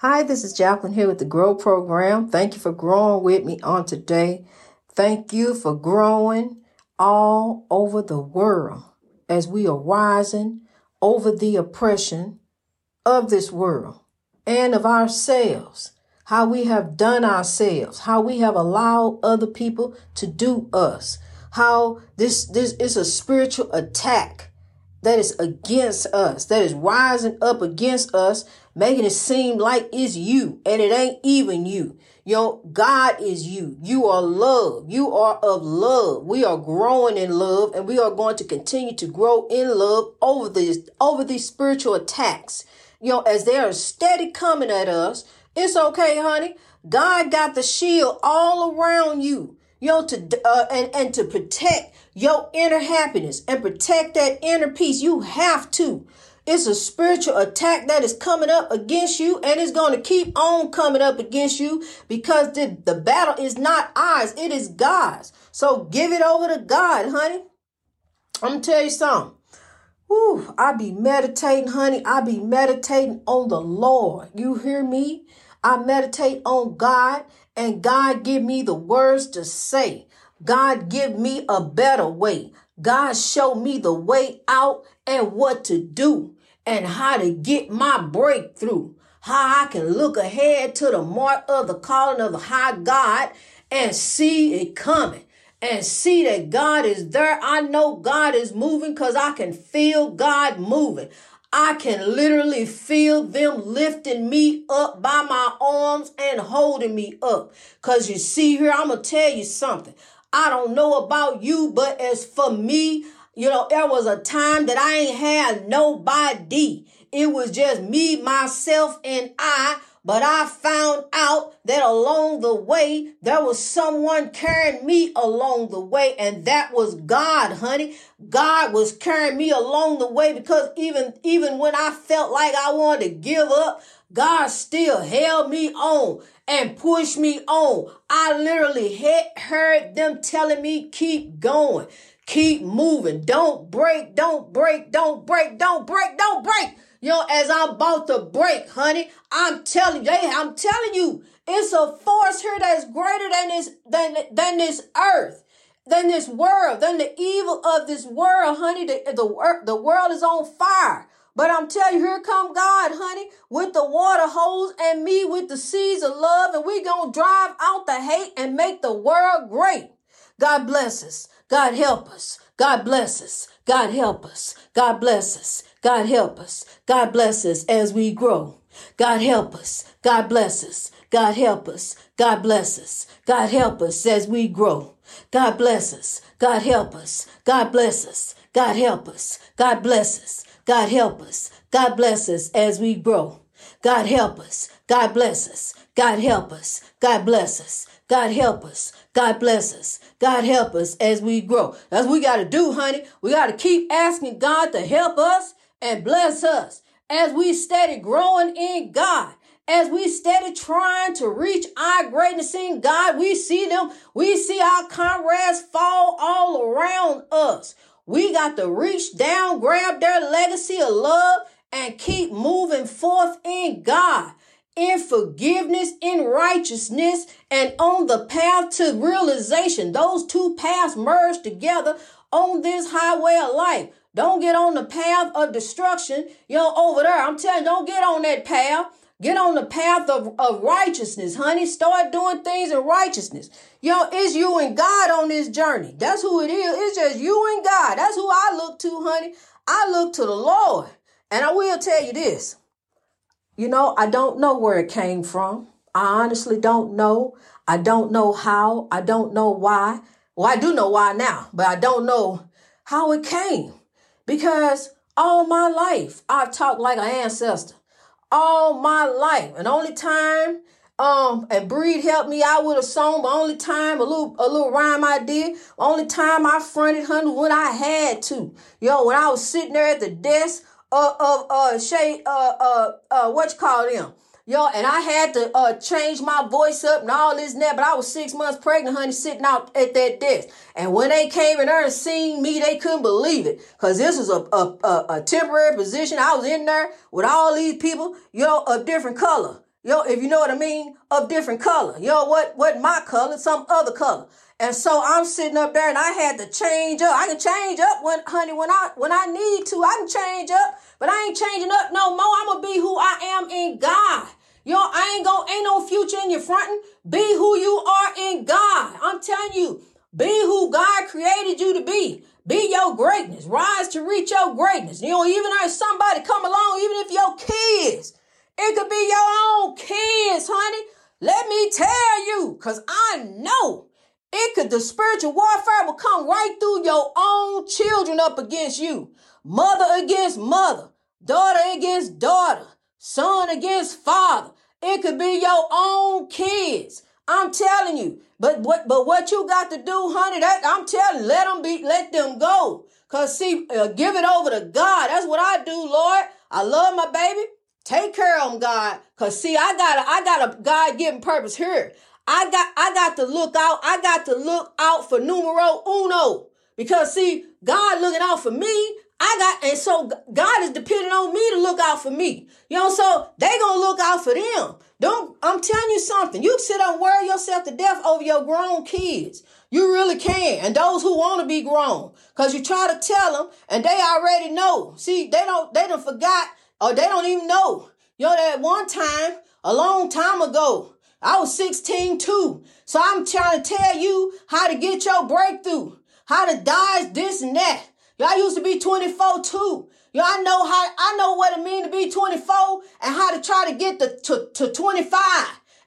Hi, 0.00 0.22
this 0.22 0.44
is 0.44 0.52
Jacqueline 0.52 0.92
here 0.92 1.08
with 1.08 1.18
the 1.18 1.24
Grow 1.24 1.56
Program. 1.56 2.28
Thank 2.28 2.54
you 2.54 2.60
for 2.60 2.70
growing 2.70 3.24
with 3.24 3.44
me 3.44 3.58
on 3.64 3.84
today. 3.84 4.44
Thank 4.92 5.32
you 5.32 5.54
for 5.54 5.74
growing 5.74 6.58
all 7.00 7.66
over 7.68 8.00
the 8.00 8.20
world 8.20 8.84
as 9.28 9.48
we 9.48 9.66
are 9.66 9.76
rising 9.76 10.60
over 11.02 11.32
the 11.32 11.56
oppression 11.56 12.38
of 13.04 13.28
this 13.28 13.50
world 13.50 13.98
and 14.46 14.72
of 14.72 14.86
ourselves. 14.86 15.90
How 16.26 16.46
we 16.46 16.66
have 16.66 16.96
done 16.96 17.24
ourselves, 17.24 18.02
how 18.02 18.20
we 18.20 18.38
have 18.38 18.54
allowed 18.54 19.18
other 19.24 19.48
people 19.48 19.96
to 20.14 20.28
do 20.28 20.68
us, 20.72 21.18
how 21.50 22.02
this 22.16 22.44
this 22.44 22.74
is 22.74 22.96
a 22.96 23.04
spiritual 23.04 23.72
attack 23.72 24.52
that 25.02 25.18
is 25.18 25.32
against 25.40 26.06
us, 26.14 26.44
that 26.44 26.62
is 26.62 26.74
rising 26.74 27.36
up 27.42 27.62
against 27.62 28.14
us 28.14 28.44
making 28.78 29.04
it 29.04 29.10
seem 29.10 29.58
like 29.58 29.88
it's 29.92 30.16
you 30.16 30.60
and 30.64 30.80
it 30.80 30.92
ain't 30.92 31.18
even 31.24 31.66
you. 31.66 31.98
Know, 32.24 32.60
God 32.72 33.16
is 33.20 33.46
you. 33.46 33.78
You 33.82 34.06
are 34.06 34.20
love. 34.22 34.84
You 34.88 35.16
are 35.16 35.36
of 35.42 35.62
love. 35.62 36.26
We 36.26 36.44
are 36.44 36.58
growing 36.58 37.16
in 37.16 37.38
love 37.38 37.74
and 37.74 37.86
we 37.88 37.98
are 37.98 38.10
going 38.10 38.36
to 38.36 38.44
continue 38.44 38.94
to 38.96 39.06
grow 39.06 39.46
in 39.48 39.76
love 39.76 40.12
over 40.20 40.48
these, 40.48 40.90
over 41.00 41.24
these 41.24 41.46
spiritual 41.46 41.94
attacks. 41.94 42.66
You 43.00 43.08
know, 43.10 43.20
as 43.22 43.44
they 43.44 43.56
are 43.56 43.72
steady 43.72 44.30
coming 44.30 44.70
at 44.70 44.88
us, 44.88 45.24
it's 45.56 45.74
okay, 45.74 46.18
honey. 46.18 46.54
God 46.88 47.32
got 47.32 47.54
the 47.54 47.62
shield 47.62 48.18
all 48.22 48.78
around 48.78 49.22
you. 49.22 49.56
You 49.80 49.88
know, 49.88 50.06
to, 50.06 50.40
uh, 50.44 50.66
and, 50.70 50.90
and 50.94 51.14
to 51.14 51.24
protect 51.24 51.96
your 52.14 52.50
inner 52.52 52.80
happiness 52.80 53.42
and 53.48 53.62
protect 53.62 54.14
that 54.14 54.38
inner 54.42 54.70
peace. 54.70 55.00
You 55.00 55.20
have 55.20 55.70
to. 55.72 56.06
It's 56.50 56.66
a 56.66 56.74
spiritual 56.74 57.36
attack 57.36 57.88
that 57.88 58.02
is 58.02 58.14
coming 58.14 58.48
up 58.48 58.72
against 58.72 59.20
you 59.20 59.38
and 59.40 59.60
it's 59.60 59.70
going 59.70 59.92
to 59.92 60.00
keep 60.00 60.32
on 60.34 60.70
coming 60.70 61.02
up 61.02 61.18
against 61.18 61.60
you 61.60 61.84
because 62.08 62.54
the, 62.54 62.78
the 62.86 62.94
battle 62.94 63.44
is 63.44 63.58
not 63.58 63.90
ours. 63.94 64.32
It 64.32 64.50
is 64.50 64.68
God's. 64.68 65.30
So 65.52 65.84
give 65.84 66.10
it 66.10 66.22
over 66.22 66.48
to 66.48 66.62
God, 66.62 67.10
honey. 67.10 67.42
I'm 68.42 68.48
going 68.48 68.60
to 68.62 68.70
tell 68.70 68.82
you 68.82 68.88
something. 68.88 69.36
Whew, 70.06 70.54
I 70.56 70.72
be 70.72 70.90
meditating, 70.90 71.68
honey. 71.68 72.02
I 72.06 72.22
be 72.22 72.38
meditating 72.38 73.20
on 73.26 73.48
the 73.48 73.60
Lord. 73.60 74.30
You 74.34 74.54
hear 74.54 74.82
me? 74.82 75.26
I 75.62 75.76
meditate 75.76 76.40
on 76.46 76.78
God 76.78 77.26
and 77.56 77.82
God 77.82 78.24
give 78.24 78.42
me 78.42 78.62
the 78.62 78.72
words 78.72 79.28
to 79.32 79.44
say. 79.44 80.06
God 80.42 80.88
give 80.88 81.18
me 81.18 81.44
a 81.46 81.62
better 81.62 82.08
way. 82.08 82.52
God 82.80 83.18
show 83.18 83.54
me 83.54 83.76
the 83.76 83.92
way 83.92 84.40
out 84.48 84.84
and 85.06 85.32
what 85.32 85.62
to 85.64 85.82
do 85.82 86.36
and 86.68 86.86
how 86.86 87.16
to 87.16 87.32
get 87.32 87.70
my 87.70 87.98
breakthrough. 87.98 88.92
How 89.22 89.64
I 89.64 89.68
can 89.68 89.88
look 89.88 90.18
ahead 90.18 90.74
to 90.76 90.90
the 90.90 91.02
mark 91.02 91.44
of 91.48 91.66
the 91.66 91.74
calling 91.74 92.20
of 92.20 92.32
the 92.32 92.38
high 92.38 92.76
God 92.76 93.30
and 93.70 93.96
see 93.96 94.54
it 94.60 94.76
coming 94.76 95.24
and 95.62 95.84
see 95.84 96.24
that 96.24 96.50
God 96.50 96.84
is 96.84 97.08
there. 97.08 97.40
I 97.42 97.62
know 97.62 97.96
God 97.96 98.34
is 98.34 98.54
moving 98.54 98.92
because 98.92 99.16
I 99.16 99.32
can 99.32 99.54
feel 99.54 100.10
God 100.10 100.58
moving. 100.60 101.08
I 101.50 101.76
can 101.76 102.14
literally 102.14 102.66
feel 102.66 103.24
them 103.24 103.62
lifting 103.64 104.28
me 104.28 104.64
up 104.68 105.00
by 105.00 105.22
my 105.22 105.56
arms 105.62 106.12
and 106.18 106.38
holding 106.38 106.94
me 106.94 107.14
up. 107.22 107.54
Cause 107.80 108.10
you 108.10 108.18
see 108.18 108.58
here, 108.58 108.72
I'm 108.72 108.88
going 108.88 109.02
to 109.02 109.10
tell 109.10 109.30
you 109.30 109.44
something. 109.44 109.94
I 110.34 110.50
don't 110.50 110.74
know 110.74 110.98
about 110.98 111.42
you, 111.42 111.72
but 111.74 111.98
as 111.98 112.26
for 112.26 112.52
me, 112.52 113.06
you 113.38 113.48
know, 113.48 113.68
there 113.70 113.86
was 113.86 114.06
a 114.06 114.16
time 114.16 114.66
that 114.66 114.76
I 114.76 114.96
ain't 114.96 115.16
had 115.16 115.68
nobody. 115.68 116.84
It 117.12 117.28
was 117.32 117.52
just 117.52 117.80
me, 117.82 118.20
myself, 118.20 118.98
and 119.04 119.30
I. 119.38 119.78
But 120.04 120.24
I 120.24 120.46
found 120.46 121.04
out 121.12 121.54
that 121.64 121.84
along 121.84 122.40
the 122.40 122.56
way, 122.56 123.12
there 123.22 123.44
was 123.44 123.62
someone 123.64 124.30
carrying 124.30 124.84
me 124.84 125.12
along 125.14 125.68
the 125.68 125.78
way, 125.78 126.16
and 126.18 126.46
that 126.46 126.72
was 126.72 126.96
God, 126.96 127.52
honey. 127.58 127.94
God 128.28 128.72
was 128.72 128.90
carrying 128.90 129.36
me 129.36 129.50
along 129.50 130.00
the 130.00 130.10
way 130.10 130.32
because 130.32 130.70
even, 130.76 131.14
even 131.22 131.58
when 131.58 131.76
I 131.76 131.92
felt 131.92 132.32
like 132.32 132.56
I 132.56 132.72
wanted 132.72 133.04
to 133.04 133.10
give 133.10 133.48
up, 133.52 133.82
God 134.12 134.48
still 134.48 135.00
held 135.02 135.48
me 135.48 135.72
on 135.74 136.24
and 136.48 136.76
pushed 136.76 137.18
me 137.18 137.40
on. 137.46 137.94
I 138.10 138.36
literally 138.36 138.96
had 138.96 139.26
heard 139.36 139.94
them 139.94 140.22
telling 140.22 140.60
me, 140.60 140.88
keep 140.88 141.38
going. 141.38 141.86
Keep 142.28 142.60
moving. 142.60 143.22
Don't 143.22 143.70
break. 143.70 144.14
Don't 144.14 144.52
break. 144.52 144.92
Don't 144.92 145.26
break. 145.26 145.58
Don't 145.58 145.86
break. 145.86 146.18
Don't 146.18 146.44
break. 146.44 146.76
You 147.00 147.08
know, 147.08 147.24
as 147.30 147.48
I'm 147.48 147.70
about 147.70 148.06
to 148.08 148.18
break, 148.18 148.68
honey, 148.68 149.08
I'm 149.32 149.64
telling 149.64 150.04
you, 150.04 150.10
I'm 150.12 150.54
telling 150.54 150.92
you, 150.92 151.22
it's 151.48 151.72
a 151.72 151.96
force 151.96 152.42
here 152.42 152.58
that's 152.58 152.84
greater 152.84 153.30
than 153.30 153.48
this, 153.48 153.70
than, 153.88 154.14
than 154.30 154.58
this 154.58 154.88
earth, 154.94 155.42
than 155.86 156.08
this 156.08 156.28
world, 156.28 156.82
than 156.82 156.98
the 156.98 157.18
evil 157.18 157.64
of 157.64 157.86
this 157.86 158.04
world, 158.04 158.58
honey. 158.58 158.84
The, 158.84 159.00
the, 159.06 159.60
the 159.64 159.76
world 159.76 160.10
is 160.10 160.22
on 160.22 160.44
fire. 160.44 161.08
But 161.34 161.50
I'm 161.50 161.66
telling 161.66 161.98
you, 161.98 162.04
here 162.04 162.20
come 162.20 162.52
God, 162.52 162.90
honey, 162.92 163.30
with 163.48 163.72
the 163.72 163.86
water 163.86 164.26
hose 164.26 164.74
and 164.78 165.02
me 165.02 165.24
with 165.24 165.48
the 165.48 165.56
seeds 165.56 166.02
of 166.02 166.14
love, 166.14 166.54
and 166.54 166.66
we 166.66 166.84
gonna 166.84 167.10
drive 167.10 167.54
out 167.58 167.86
the 167.86 168.02
hate 168.02 168.34
and 168.36 168.54
make 168.54 168.82
the 168.82 168.92
world 168.92 169.48
great. 169.48 169.92
God 170.40 170.66
bless 170.66 171.02
us. 171.04 171.28
God 171.48 171.74
help 171.74 172.08
us. 172.10 172.38
God 172.56 172.84
bless 172.84 173.22
us. 173.22 173.48
God 173.66 173.90
help 173.90 174.24
us. 174.24 174.54
God 174.74 175.00
bless 175.00 175.36
us. 175.36 175.62
God 175.82 176.06
help 176.06 176.38
us. 176.40 176.64
God 176.86 177.12
bless 177.12 177.44
us 177.44 177.64
as 177.66 177.92
we 177.92 178.12
grow. 178.12 178.58
God 178.96 179.20
help 179.20 179.54
us. 179.54 179.84
God 180.02 180.28
bless 180.28 180.64
us. 180.64 180.90
God 181.10 181.34
help 181.34 181.68
us. 181.68 181.96
God 182.16 182.42
bless 182.42 182.78
us. 182.78 183.06
God 183.26 183.50
help 183.50 183.80
us 183.82 184.04
as 184.06 184.28
we 184.28 184.48
grow. 184.48 184.94
God 185.30 185.58
bless 185.58 185.92
us. 185.92 186.20
God 186.38 186.62
help 186.62 186.94
us. 186.94 187.26
God 187.44 187.72
bless 187.72 188.06
us. 188.06 188.34
God 188.52 188.76
help 188.76 189.08
us. 189.08 189.38
God 189.56 189.82
bless 189.82 190.22
us. 190.22 190.44
God 190.64 190.88
help 190.90 191.20
us. 191.22 191.50
God 191.70 191.96
bless 191.96 192.28
us 192.28 192.50
as 192.50 192.78
we 192.78 192.94
grow. 192.94 193.40
God 193.82 194.06
help 194.06 194.38
us. 194.38 194.68
God 194.86 195.14
bless 195.14 195.48
us. 195.48 195.74
God 195.94 196.18
help 196.18 196.52
us. 196.52 196.82
God 197.00 197.24
bless 197.24 197.60
us. 197.60 197.86
God 198.08 198.30
help 198.32 198.64
us. 198.64 198.92
God 199.14 199.40
bless 199.40 199.74
us. 199.74 199.98
God 200.18 200.44
help 200.44 200.74
us 200.74 200.96
as 200.96 201.20
we 201.20 201.40
grow. 201.40 201.74
That's 201.90 202.06
what 202.06 202.12
we 202.14 202.20
got 202.20 202.36
to 202.36 202.44
do, 202.44 202.72
honey. 202.72 203.04
We 203.20 203.30
got 203.30 203.46
to 203.46 203.56
keep 203.56 203.90
asking 203.92 204.38
God 204.38 204.70
to 204.72 204.80
help 204.80 205.18
us 205.18 205.54
and 205.80 206.04
bless 206.04 206.44
us 206.44 206.82
as 207.10 207.32
we 207.32 207.52
steady 207.52 207.98
growing 208.00 208.56
in 208.56 208.92
God. 208.92 209.34
As 209.66 209.90
we 209.90 210.08
steady 210.08 210.54
trying 210.54 211.14
to 211.14 211.28
reach 211.28 211.66
our 211.76 212.08
greatness 212.10 212.54
in 212.54 212.80
God, 212.80 213.18
we 213.18 213.34
see 213.34 213.68
them, 213.68 213.90
we 214.14 214.36
see 214.36 214.60
our 214.60 214.88
comrades 214.88 215.60
fall 215.60 216.16
all 216.18 216.62
around 216.62 217.24
us. 217.30 217.74
We 218.06 218.32
got 218.32 218.56
to 218.56 218.70
reach 218.70 219.16
down, 219.16 219.60
grab 219.60 220.00
their 220.00 220.20
legacy 220.20 220.80
of 220.80 220.88
love, 220.94 221.42
and 221.70 221.98
keep 221.98 222.32
moving 222.32 222.86
forth 222.86 223.36
in 223.44 223.82
God 223.82 224.32
in 224.78 225.00
forgiveness, 225.00 225.92
in 226.00 226.24
righteousness, 226.24 227.26
and 227.50 227.74
on 227.78 228.06
the 228.06 228.24
path 228.26 228.70
to 228.76 228.94
realization. 228.94 229.92
Those 229.92 230.24
two 230.24 230.54
paths 230.56 230.96
merge 230.96 231.42
together 231.42 231.98
on 232.30 232.62
this 232.62 232.90
highway 232.92 233.40
of 233.42 233.54
life. 233.54 233.88
Don't 234.14 234.40
get 234.40 234.56
on 234.56 234.74
the 234.74 234.84
path 234.84 235.32
of 235.34 235.52
destruction. 235.52 236.28
Know, 236.48 236.74
over 236.76 237.02
there, 237.02 237.22
I'm 237.22 237.38
telling 237.38 237.60
you, 237.60 237.64
don't 237.64 237.86
get 237.86 238.02
on 238.02 238.22
that 238.22 238.44
path. 238.44 238.86
Get 239.20 239.36
on 239.36 239.56
the 239.56 239.66
path 239.66 240.08
of, 240.08 240.34
of 240.38 240.62
righteousness, 240.62 241.34
honey. 241.34 241.66
Start 241.66 242.12
doing 242.12 242.44
things 242.44 242.70
in 242.70 242.78
righteousness. 242.78 243.50
Know, 243.82 244.08
it's 244.12 244.36
you 244.36 244.60
and 244.60 244.76
God 244.76 245.10
on 245.10 245.28
this 245.28 245.48
journey. 245.48 245.94
That's 245.98 246.22
who 246.22 246.40
it 246.40 246.50
is. 246.50 246.76
It's 246.78 246.96
just 246.96 247.18
you 247.18 247.56
and 247.56 247.64
God. 247.64 247.98
That's 247.98 248.14
who 248.14 248.28
I 248.30 248.52
look 248.54 248.78
to, 248.78 248.90
honey. 249.02 249.34
I 249.66 249.88
look 249.90 250.12
to 250.14 250.24
the 250.24 250.34
Lord. 250.34 250.88
And 251.32 251.44
I 251.44 251.52
will 251.52 251.78
tell 251.78 252.02
you 252.02 252.12
this. 252.12 252.56
You 253.58 253.66
know, 253.66 253.92
I 253.98 254.08
don't 254.08 254.38
know 254.38 254.56
where 254.56 254.78
it 254.78 254.88
came 254.88 255.24
from. 255.24 255.66
I 255.92 256.22
honestly 256.22 256.60
don't 256.60 256.94
know. 256.94 257.36
I 257.66 257.76
don't 257.76 258.12
know 258.12 258.32
how. 258.32 258.86
I 258.92 259.00
don't 259.00 259.34
know 259.34 259.50
why. 259.50 259.98
Well, 260.36 260.46
I 260.46 260.54
do 260.54 260.72
know 260.72 260.88
why 260.88 261.12
now, 261.12 261.48
but 261.52 261.66
I 261.66 261.74
don't 261.74 262.06
know 262.06 262.48
how 262.84 263.10
it 263.10 263.24
came. 263.24 263.72
Because 264.26 264.90
all 265.16 265.44
my 265.44 265.68
life, 265.68 266.22
I've 266.28 266.52
talked 266.52 266.78
like 266.78 266.98
an 266.98 267.10
ancestor. 267.10 267.74
All 268.30 268.80
my 268.80 269.06
life. 269.06 269.54
And 269.58 269.66
only 269.66 269.92
time 269.92 270.60
um 271.00 271.48
and 271.50 271.68
Breed 271.68 272.02
helped 272.02 272.30
me 272.30 272.44
out 272.44 272.64
with 272.64 272.78
a 272.78 272.82
song, 272.84 273.22
but 273.22 273.32
only 273.32 273.56
time 273.56 274.00
a 274.00 274.04
little 274.04 274.36
a 274.38 274.46
little 274.46 274.70
rhyme 274.70 275.02
I 275.02 275.18
did. 275.18 275.56
Only 275.76 276.06
time 276.06 276.46
I 276.46 276.60
fronted 276.60 277.06
honey 277.06 277.32
when 277.32 277.50
I 277.50 277.72
had 277.72 278.22
to. 278.22 278.54
Yo, 278.80 279.04
when 279.04 279.16
I 279.16 279.28
was 279.30 279.44
sitting 279.44 279.72
there 279.72 279.88
at 279.88 279.98
the 279.98 280.10
desk 280.10 280.62
uh, 280.92 281.12
of 281.18 281.46
uh, 281.50 281.78
Shay, 281.78 282.22
uh, 282.24 282.52
uh, 282.60 282.92
uh, 283.10 283.30
what 283.30 283.52
you 283.52 283.58
call 283.58 283.90
them? 283.90 284.12
Yo, 284.46 284.66
and 284.74 284.86
I 284.86 285.00
had 285.00 285.34
to 285.34 285.50
uh, 285.54 285.74
change 285.74 286.22
my 286.22 286.48
voice 286.50 286.82
up 286.82 287.02
and 287.02 287.10
all 287.10 287.36
this 287.36 287.52
and 287.52 287.60
that, 287.60 287.76
but 287.76 287.84
I 287.84 287.92
was 287.92 288.10
six 288.10 288.32
months 288.32 288.58
pregnant, 288.58 288.96
honey, 288.96 289.12
sitting 289.12 289.44
out 289.44 289.76
at 289.76 289.92
that 289.92 290.20
desk. 290.20 290.48
And 290.74 290.94
when 290.94 291.10
they 291.10 291.28
came 291.28 291.60
in 291.60 291.66
there 291.66 291.84
and 291.84 291.92
seen 291.92 292.40
me, 292.40 292.58
they 292.58 292.78
couldn't 292.78 293.02
believe 293.02 293.46
it. 293.46 293.60
Cause 293.76 293.98
this 293.98 294.16
was 294.16 294.30
a, 294.30 294.46
a, 294.56 294.78
a, 294.82 295.06
a 295.18 295.22
temporary 295.22 295.76
position. 295.76 296.16
I 296.18 296.34
was 296.34 296.46
in 296.46 296.64
there 296.64 296.92
with 297.12 297.26
all 297.26 297.54
these 297.54 297.76
people, 297.76 298.16
yo, 298.32 298.64
a 298.64 298.82
different 298.82 299.18
color. 299.18 299.60
Yo, 299.84 300.02
if 300.02 300.22
you 300.22 300.28
know 300.28 300.40
what 300.40 300.50
I 300.50 300.56
mean, 300.56 300.96
of 301.10 301.28
different 301.28 301.60
color. 301.60 301.98
Yo, 301.98 302.24
what 302.24 302.56
what 302.56 302.80
my 302.80 303.02
color, 303.06 303.36
some 303.36 303.66
other 303.68 303.92
color. 303.92 304.26
And 304.60 304.74
so 304.74 305.02
I'm 305.04 305.24
sitting 305.24 305.56
up 305.56 305.72
there 305.72 305.88
and 305.88 305.96
I 305.96 306.10
had 306.10 306.38
to 306.38 306.46
change 306.50 307.00
up. 307.00 307.14
I 307.14 307.28
can 307.28 307.38
change 307.38 307.78
up 307.78 308.02
when 308.02 308.20
honey 308.26 308.52
when 308.52 308.70
I 308.70 308.90
when 308.96 309.12
I 309.12 309.26
need 309.26 309.66
to. 309.66 309.82
I 309.82 309.96
can 309.98 310.08
change 310.08 310.50
up, 310.50 310.80
but 310.98 311.08
I 311.08 311.26
ain't 311.26 311.36
changing 311.36 311.70
up 311.70 311.90
no 311.92 312.16
more. 312.16 312.26
I'm 312.40 312.46
gonna 312.46 312.66
be 312.66 312.80
who 312.80 312.98
I 312.98 313.38
am 313.38 313.50
in 313.50 313.78
God. 313.78 314.26
Yo, 314.64 314.76
I 314.76 315.14
ain't 315.16 315.24
gonna 315.24 315.50
ain't 315.50 315.64
no 315.64 315.86
future 315.86 316.18
in 316.24 316.30
your 316.32 316.40
fronting. 316.40 316.80
Be 317.08 317.22
who 317.36 317.56
you 317.56 317.78
are 317.78 318.14
in 318.18 318.44
God. 318.44 318.98
I'm 319.00 319.20
telling 319.20 319.52
you, 319.54 319.80
be 320.14 320.26
who 320.26 320.72
God 320.72 321.08
created 321.08 321.60
you 321.60 321.74
to 321.78 321.84
be. 321.84 322.24
Be 322.46 322.70
your 322.70 322.96
greatness. 322.96 323.44
Rise 323.44 323.88
to 323.88 324.00
reach 324.02 324.30
your 324.32 324.54
greatness. 324.54 325.02
You 325.02 325.10
know, 325.10 325.24
even 325.24 325.52
if 325.62 325.70
somebody 325.70 326.22
come 326.22 326.44
along, 326.44 326.80
even 326.82 326.96
if 327.06 327.12
your 327.12 327.36
kids 327.36 328.18
it 328.60 328.76
could 328.76 328.90
be 328.90 329.08
your 329.08 329.68
own 329.68 329.76
kids, 329.76 330.50
honey. 330.52 330.88
Let 331.20 331.48
me 331.48 331.70
tell 331.70 332.26
you, 332.26 332.56
because 332.58 332.80
I 332.88 333.24
know 333.24 333.87
it 334.32 334.54
could, 334.54 334.70
the 334.70 334.80
spiritual 334.80 335.32
warfare 335.32 335.86
will 335.86 335.94
come 335.94 336.28
right 336.28 336.56
through 336.60 336.84
your 336.84 337.12
own 337.16 337.66
children 337.66 338.20
up 338.20 338.38
against 338.38 338.78
you. 338.80 339.12
Mother 339.44 340.04
against 340.04 340.38
mother, 340.38 340.90
daughter 341.24 341.60
against 341.74 342.18
daughter, 342.18 342.66
son 342.98 343.48
against 343.50 344.02
father. 344.02 344.50
It 344.82 345.02
could 345.02 345.18
be 345.18 345.40
your 345.42 345.68
own 345.72 346.28
kids. 346.28 347.02
I'm 347.26 347.52
telling 347.52 347.96
you. 347.96 348.20
But 348.40 348.60
what 348.60 348.86
but 348.86 349.06
what 349.06 349.30
you 349.30 349.46
got 349.46 349.70
to 349.70 349.82
do, 349.82 350.14
honey, 350.14 350.40
that 350.40 350.62
I'm 350.64 350.86
telling, 350.86 351.26
let 351.26 351.46
them 351.46 351.62
be, 351.62 351.82
let 351.82 352.12
them 352.12 352.38
go. 352.38 352.86
Cause 353.08 353.36
see, 353.38 353.66
uh, 353.74 353.88
give 353.88 354.14
it 354.14 354.24
over 354.24 354.50
to 354.50 354.66
God. 354.66 355.08
That's 355.08 355.26
what 355.26 355.40
I 355.40 355.64
do, 355.64 355.72
Lord. 355.72 356.26
I 356.50 356.62
love 356.62 356.94
my 356.94 357.10
baby. 357.10 357.46
Take 357.84 358.14
care 358.14 358.40
of 358.40 358.52
them, 358.52 358.60
God. 358.60 359.00
Cause 359.16 359.40
see, 359.40 359.56
I 359.56 359.74
got 359.76 359.98
a, 359.98 360.08
I 360.08 360.24
got 360.24 360.58
a 360.58 360.62
God 360.62 360.98
given 360.98 361.20
purpose 361.20 361.56
here. 361.56 361.92
I 362.30 362.50
got, 362.50 362.72
I 362.76 362.92
got 362.92 363.16
to 363.16 363.24
look 363.24 363.56
out. 363.56 363.80
I 363.82 364.00
got 364.02 364.26
to 364.26 364.36
look 364.36 364.74
out 364.78 365.08
for 365.08 365.18
numero 365.18 365.82
uno. 365.86 366.48
Because 366.76 367.14
see, 367.14 367.44
God 367.64 368.02
looking 368.02 368.20
out 368.22 368.42
for 368.42 368.50
me. 368.50 368.96
I 369.20 369.36
got, 369.38 369.70
and 369.70 369.78
so 369.78 370.10
God 370.32 370.62
is 370.62 370.70
depending 370.70 371.10
on 371.10 371.32
me 371.32 371.50
to 371.54 371.60
look 371.60 371.80
out 371.80 372.02
for 372.02 372.10
me. 372.10 372.46
You 372.68 372.78
know, 372.78 372.90
so 372.90 373.30
they 373.38 373.50
gonna 373.58 373.80
look 373.80 373.98
out 373.98 374.22
for 374.22 374.34
them. 374.34 374.76
Don't, 375.00 375.36
I'm 375.42 375.60
telling 375.60 375.90
you 375.90 376.00
something. 376.00 376.42
You 376.42 376.56
sit 376.58 376.80
and 376.80 377.00
worry 377.00 377.26
yourself 377.26 377.64
to 377.64 377.74
death 377.74 378.04
over 378.04 378.22
your 378.22 378.44
grown 378.44 378.84
kids. 378.84 379.42
You 379.70 379.92
really 379.92 380.18
can. 380.18 380.64
And 380.64 380.74
those 380.74 381.02
who 381.02 381.16
want 381.16 381.40
to 381.40 381.46
be 381.48 381.62
grown. 381.62 382.12
Cause 382.34 382.54
you 382.54 382.62
try 382.62 382.92
to 382.92 383.00
tell 383.00 383.32
them 383.32 383.52
and 383.68 383.84
they 383.84 383.98
already 384.00 384.50
know. 384.50 384.94
See, 384.96 385.28
they 385.28 385.44
don't, 385.44 385.72
they 385.72 385.88
don't 385.88 386.04
forgot 386.04 386.48
or 386.80 386.94
they 386.94 387.06
don't 387.06 387.26
even 387.26 387.46
know. 387.46 387.90
You 388.18 388.26
know 388.26 388.36
that 388.36 388.60
one 388.60 388.86
time, 388.86 389.38
a 389.64 389.74
long 389.74 390.08
time 390.08 390.42
ago, 390.42 390.94
I 391.20 391.40
was 391.40 391.56
16 391.56 392.18
too. 392.18 392.62
So 392.84 393.00
I'm 393.02 393.26
trying 393.26 393.62
to 393.62 393.76
tell 393.76 393.98
you 393.98 394.32
how 394.48 394.68
to 394.68 394.76
get 394.78 395.04
your 395.04 395.26
breakthrough, 395.26 395.96
how 396.26 396.46
to 396.46 396.62
dodge 396.62 397.12
this 397.12 397.42
and 397.42 397.56
that. 397.56 397.86
Y'all 398.18 398.36
used 398.36 398.56
to 398.56 398.62
be 398.62 398.78
24 398.78 399.42
too. 399.42 399.88
I 400.14 400.42
know 400.42 400.64
how, 400.66 400.88
I 400.98 401.16
know 401.16 401.34
what 401.34 401.56
it 401.56 401.62
means 401.62 401.86
to 401.86 401.92
be 401.92 402.10
24 402.10 402.80
and 403.02 403.14
how 403.14 403.36
to 403.36 403.42
try 403.42 403.66
to 403.70 403.76
get 403.76 403.98
to, 404.00 404.18
to, 404.24 404.48
to 404.54 404.72
25 404.72 405.20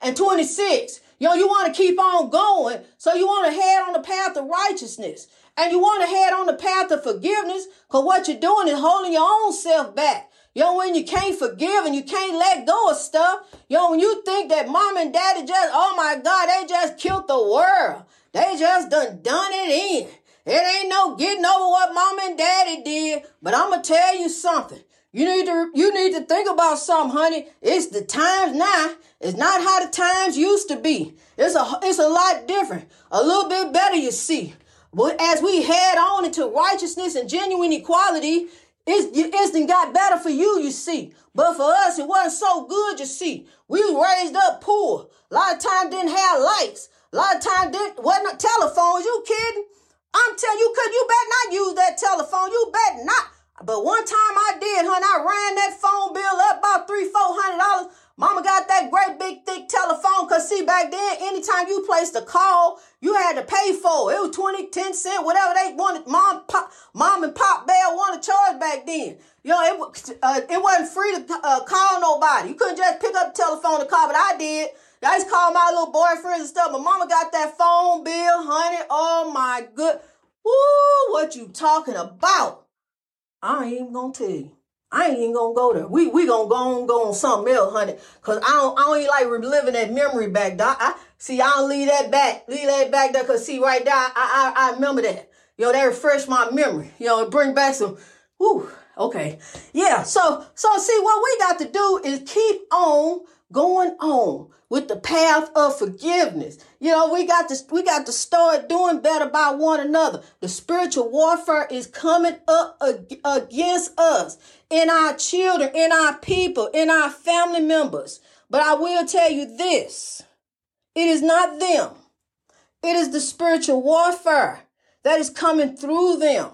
and 0.01 0.15
26. 0.15 1.01
Yo, 1.19 1.33
you 1.33 1.47
want 1.47 1.73
to 1.73 1.81
keep 1.81 1.99
on 1.99 2.29
going. 2.29 2.81
So 2.97 3.13
you 3.13 3.27
want 3.27 3.53
to 3.53 3.61
head 3.61 3.83
on 3.83 3.93
the 3.93 3.99
path 3.99 4.37
of 4.37 4.45
righteousness. 4.45 5.27
And 5.57 5.71
you 5.71 5.79
want 5.79 6.01
to 6.03 6.07
head 6.07 6.33
on 6.33 6.45
the 6.45 6.53
path 6.53 6.91
of 6.91 7.03
forgiveness. 7.03 7.67
Cause 7.89 8.05
what 8.05 8.27
you're 8.27 8.39
doing 8.39 8.69
is 8.69 8.79
holding 8.79 9.13
your 9.13 9.27
own 9.29 9.53
self 9.53 9.95
back. 9.95 10.30
Yo, 10.53 10.75
when 10.75 10.93
you 10.93 11.05
can't 11.05 11.39
forgive 11.39 11.85
and 11.85 11.95
you 11.95 12.03
can't 12.03 12.37
let 12.37 12.67
go 12.67 12.89
of 12.89 12.97
stuff, 12.97 13.39
yo, 13.69 13.89
when 13.89 14.01
you 14.01 14.21
think 14.23 14.49
that 14.49 14.67
mom 14.67 14.97
and 14.97 15.13
daddy 15.13 15.45
just, 15.45 15.69
oh 15.73 15.93
my 15.95 16.21
God, 16.21 16.47
they 16.47 16.67
just 16.67 16.97
killed 16.97 17.25
the 17.29 17.41
world. 17.41 18.03
They 18.33 18.57
just 18.59 18.89
done 18.89 19.21
done 19.21 19.51
it 19.53 19.69
in. 19.69 20.09
It 20.45 20.81
ain't 20.81 20.89
no 20.89 21.15
getting 21.15 21.45
over 21.45 21.67
what 21.67 21.93
mom 21.93 22.19
and 22.19 22.37
daddy 22.37 22.83
did. 22.83 23.23
But 23.41 23.55
I'm 23.55 23.69
gonna 23.69 23.81
tell 23.81 24.17
you 24.17 24.27
something. 24.27 24.79
You 25.13 25.25
need 25.25 25.45
to 25.45 25.71
you 25.73 25.93
need 25.93 26.17
to 26.17 26.25
think 26.25 26.49
about 26.49 26.79
something, 26.79 27.17
honey. 27.17 27.47
It's 27.61 27.87
the 27.87 28.01
times 28.01 28.55
now. 28.55 28.93
It's 29.21 29.37
not 29.37 29.61
how 29.61 29.85
the 29.85 29.91
times 29.91 30.37
used 30.37 30.67
to 30.69 30.77
be. 30.77 31.13
It's 31.37 31.55
a 31.55 31.79
it's 31.83 31.99
a 31.99 32.09
lot 32.09 32.47
different. 32.47 32.89
A 33.11 33.23
little 33.23 33.49
bit 33.49 33.71
better, 33.71 33.95
you 33.95 34.11
see. 34.11 34.55
But 34.93 35.15
as 35.21 35.41
we 35.41 35.61
head 35.63 35.97
on 35.97 36.25
into 36.25 36.47
righteousness 36.47 37.15
and 37.15 37.29
genuine 37.29 37.71
equality, 37.71 38.47
it's, 38.87 39.07
it's 39.13 39.65
got 39.67 39.93
better 39.93 40.17
for 40.17 40.29
you, 40.29 40.59
you 40.59 40.71
see. 40.71 41.13
But 41.33 41.55
for 41.55 41.71
us, 41.71 41.99
it 41.99 42.07
wasn't 42.07 42.33
so 42.33 42.65
good, 42.65 42.99
you 42.99 43.05
see. 43.05 43.47
We 43.67 43.81
raised 43.81 44.35
up 44.35 44.61
poor. 44.61 45.07
A 45.29 45.33
lot 45.33 45.55
of 45.55 45.61
times 45.61 45.91
didn't 45.91 46.15
have 46.15 46.41
lights. 46.41 46.89
A 47.13 47.15
lot 47.15 47.35
of 47.35 47.41
times 47.41 47.71
didn't 47.71 48.03
wasn't 48.03 48.39
telephones. 48.39 49.05
You 49.05 49.23
kidding? 49.25 49.65
I'm 50.13 50.35
telling 50.35 50.59
you, 50.59 50.73
could 50.75 50.91
you 50.91 51.05
bet 51.07 51.27
not 51.29 51.53
use 51.53 51.73
that 51.75 51.97
telephone. 51.97 52.51
You 52.51 52.71
bet 52.73 53.05
not. 53.05 53.25
But 53.63 53.85
one 53.85 54.03
time 54.03 54.35
I 54.49 54.57
did, 54.59 54.85
honey. 54.85 55.05
I 55.05 55.17
ran 55.21 55.55
that 55.55 55.79
phone 55.79 56.13
bill 56.13 56.37
up 56.49 56.59
about 56.59 56.87
three, 56.87 57.05
four 57.05 57.37
hundred 57.37 57.59
dollars. 57.59 57.93
Mama 58.17 58.43
got 58.43 58.67
that 58.67 58.91
great 58.91 59.19
big 59.19 59.45
thick 59.45 59.69
telephone. 59.69 60.27
Cause 60.27 60.49
see, 60.49 60.63
back 60.65 60.91
then, 60.91 61.17
anytime 61.21 61.67
you 61.67 61.85
placed 61.87 62.15
a 62.15 62.21
call, 62.21 62.79
you 63.01 63.15
had 63.15 63.33
to 63.33 63.43
pay 63.43 63.73
for 63.73 64.11
it. 64.11 64.15
It 64.15 64.21
was 64.21 64.35
20, 64.35 64.67
10 64.67 64.93
cent, 64.93 65.25
whatever 65.25 65.53
they 65.55 65.73
wanted. 65.73 66.07
Mom, 66.07 66.43
pop, 66.47 66.71
mom 66.93 67.23
and 67.23 67.33
pop 67.33 67.65
Bell 67.65 67.95
wanted 67.95 68.21
to 68.21 68.27
charge 68.29 68.59
back 68.59 68.85
then. 68.85 69.17
You 69.43 69.49
know, 69.49 69.91
it, 69.91 70.17
uh, 70.21 70.41
it 70.47 70.61
wasn't 70.61 70.89
free 70.89 71.11
to 71.11 71.39
uh, 71.43 71.63
call 71.63 71.99
nobody. 71.99 72.49
You 72.49 72.55
couldn't 72.55 72.77
just 72.77 73.01
pick 73.01 73.15
up 73.15 73.33
the 73.33 73.41
telephone 73.41 73.79
to 73.79 73.87
call, 73.87 74.07
but 74.07 74.15
I 74.15 74.35
did. 74.37 74.69
I 75.03 75.17
just 75.17 75.31
called 75.31 75.55
my 75.55 75.71
little 75.71 75.91
boyfriends 75.91 76.41
and 76.41 76.47
stuff. 76.47 76.71
My 76.71 76.77
mama 76.77 77.07
got 77.07 77.31
that 77.31 77.57
phone 77.57 78.03
bill, 78.03 78.45
honey. 78.45 78.85
Oh 78.89 79.31
my 79.33 79.67
good. 79.73 79.99
Woo, 80.45 81.13
what 81.13 81.35
you 81.35 81.47
talking 81.47 81.95
about? 81.95 82.67
I 83.41 83.65
ain't 83.65 83.73
even 83.73 83.93
gonna 83.93 84.13
tell 84.13 84.29
you. 84.29 84.51
I 84.91 85.07
ain't 85.07 85.19
even 85.19 85.33
gonna 85.33 85.55
go 85.55 85.73
there. 85.73 85.87
We 85.87 86.07
we 86.07 86.27
gonna 86.27 86.49
go 86.49 86.55
on 86.55 86.85
go 86.85 87.07
on 87.07 87.13
something 87.15 87.51
else, 87.51 87.73
honey. 87.73 87.95
Cause 88.21 88.37
I 88.45 88.51
don't 88.51 88.77
I 88.77 88.83
don't 88.83 88.97
even 88.97 89.07
like 89.07 89.27
reliving 89.27 89.73
that 89.73 89.91
memory 89.91 90.27
back. 90.27 90.57
There. 90.57 90.67
I 90.67 90.95
see 91.21 91.39
I 91.39 91.49
don't 91.51 91.69
leave 91.69 91.87
that 91.87 92.09
back. 92.11 92.47
Leave 92.47 92.67
that 92.67 92.91
back 92.91 93.13
there. 93.13 93.23
Cause 93.23 93.45
see 93.45 93.59
right 93.59 93.85
there, 93.85 93.93
I 93.93 94.11
I, 94.15 94.53
I 94.55 94.73
remember 94.73 95.03
that. 95.03 95.29
Yo, 95.57 95.71
that 95.71 95.83
refresh 95.83 96.27
my 96.27 96.49
memory. 96.49 96.91
Yo, 96.97 97.23
know, 97.23 97.29
bring 97.29 97.53
back 97.53 97.75
some. 97.75 97.97
Whoo. 98.39 98.67
Okay. 98.97 99.39
Yeah. 99.71 100.03
So 100.03 100.45
so 100.55 100.77
see 100.77 100.99
what 100.99 101.23
we 101.23 101.39
got 101.39 101.59
to 101.59 101.71
do 101.71 102.01
is 102.03 102.23
keep 102.25 102.61
on 102.73 103.21
going 103.51 103.91
on 103.99 104.49
with 104.69 104.87
the 104.87 104.95
path 104.95 105.51
of 105.55 105.77
forgiveness. 105.77 106.57
You 106.79 106.91
know, 106.91 107.13
we 107.13 107.25
got 107.27 107.49
to 107.49 107.55
we 107.71 107.83
got 107.83 108.05
to 108.05 108.11
start 108.11 108.69
doing 108.69 109.01
better 109.01 109.29
by 109.29 109.51
one 109.51 109.79
another. 109.79 110.23
The 110.39 110.47
spiritual 110.47 111.11
warfare 111.11 111.67
is 111.69 111.87
coming 111.87 112.37
up 112.47 112.81
against 113.23 113.99
us, 113.99 114.37
in 114.69 114.89
our 114.89 115.15
children, 115.15 115.71
in 115.75 115.91
our 115.91 116.17
people, 116.17 116.69
in 116.73 116.89
our 116.89 117.09
family 117.09 117.61
members. 117.61 118.21
But 118.49 118.61
I 118.61 118.73
will 118.73 119.05
tell 119.05 119.29
you 119.29 119.45
this. 119.57 120.23
It 120.95 121.07
is 121.07 121.21
not 121.21 121.59
them. 121.59 121.91
It 122.83 122.95
is 122.95 123.11
the 123.11 123.19
spiritual 123.19 123.81
warfare 123.81 124.61
that 125.03 125.19
is 125.19 125.29
coming 125.29 125.75
through 125.77 126.17
them. 126.17 126.49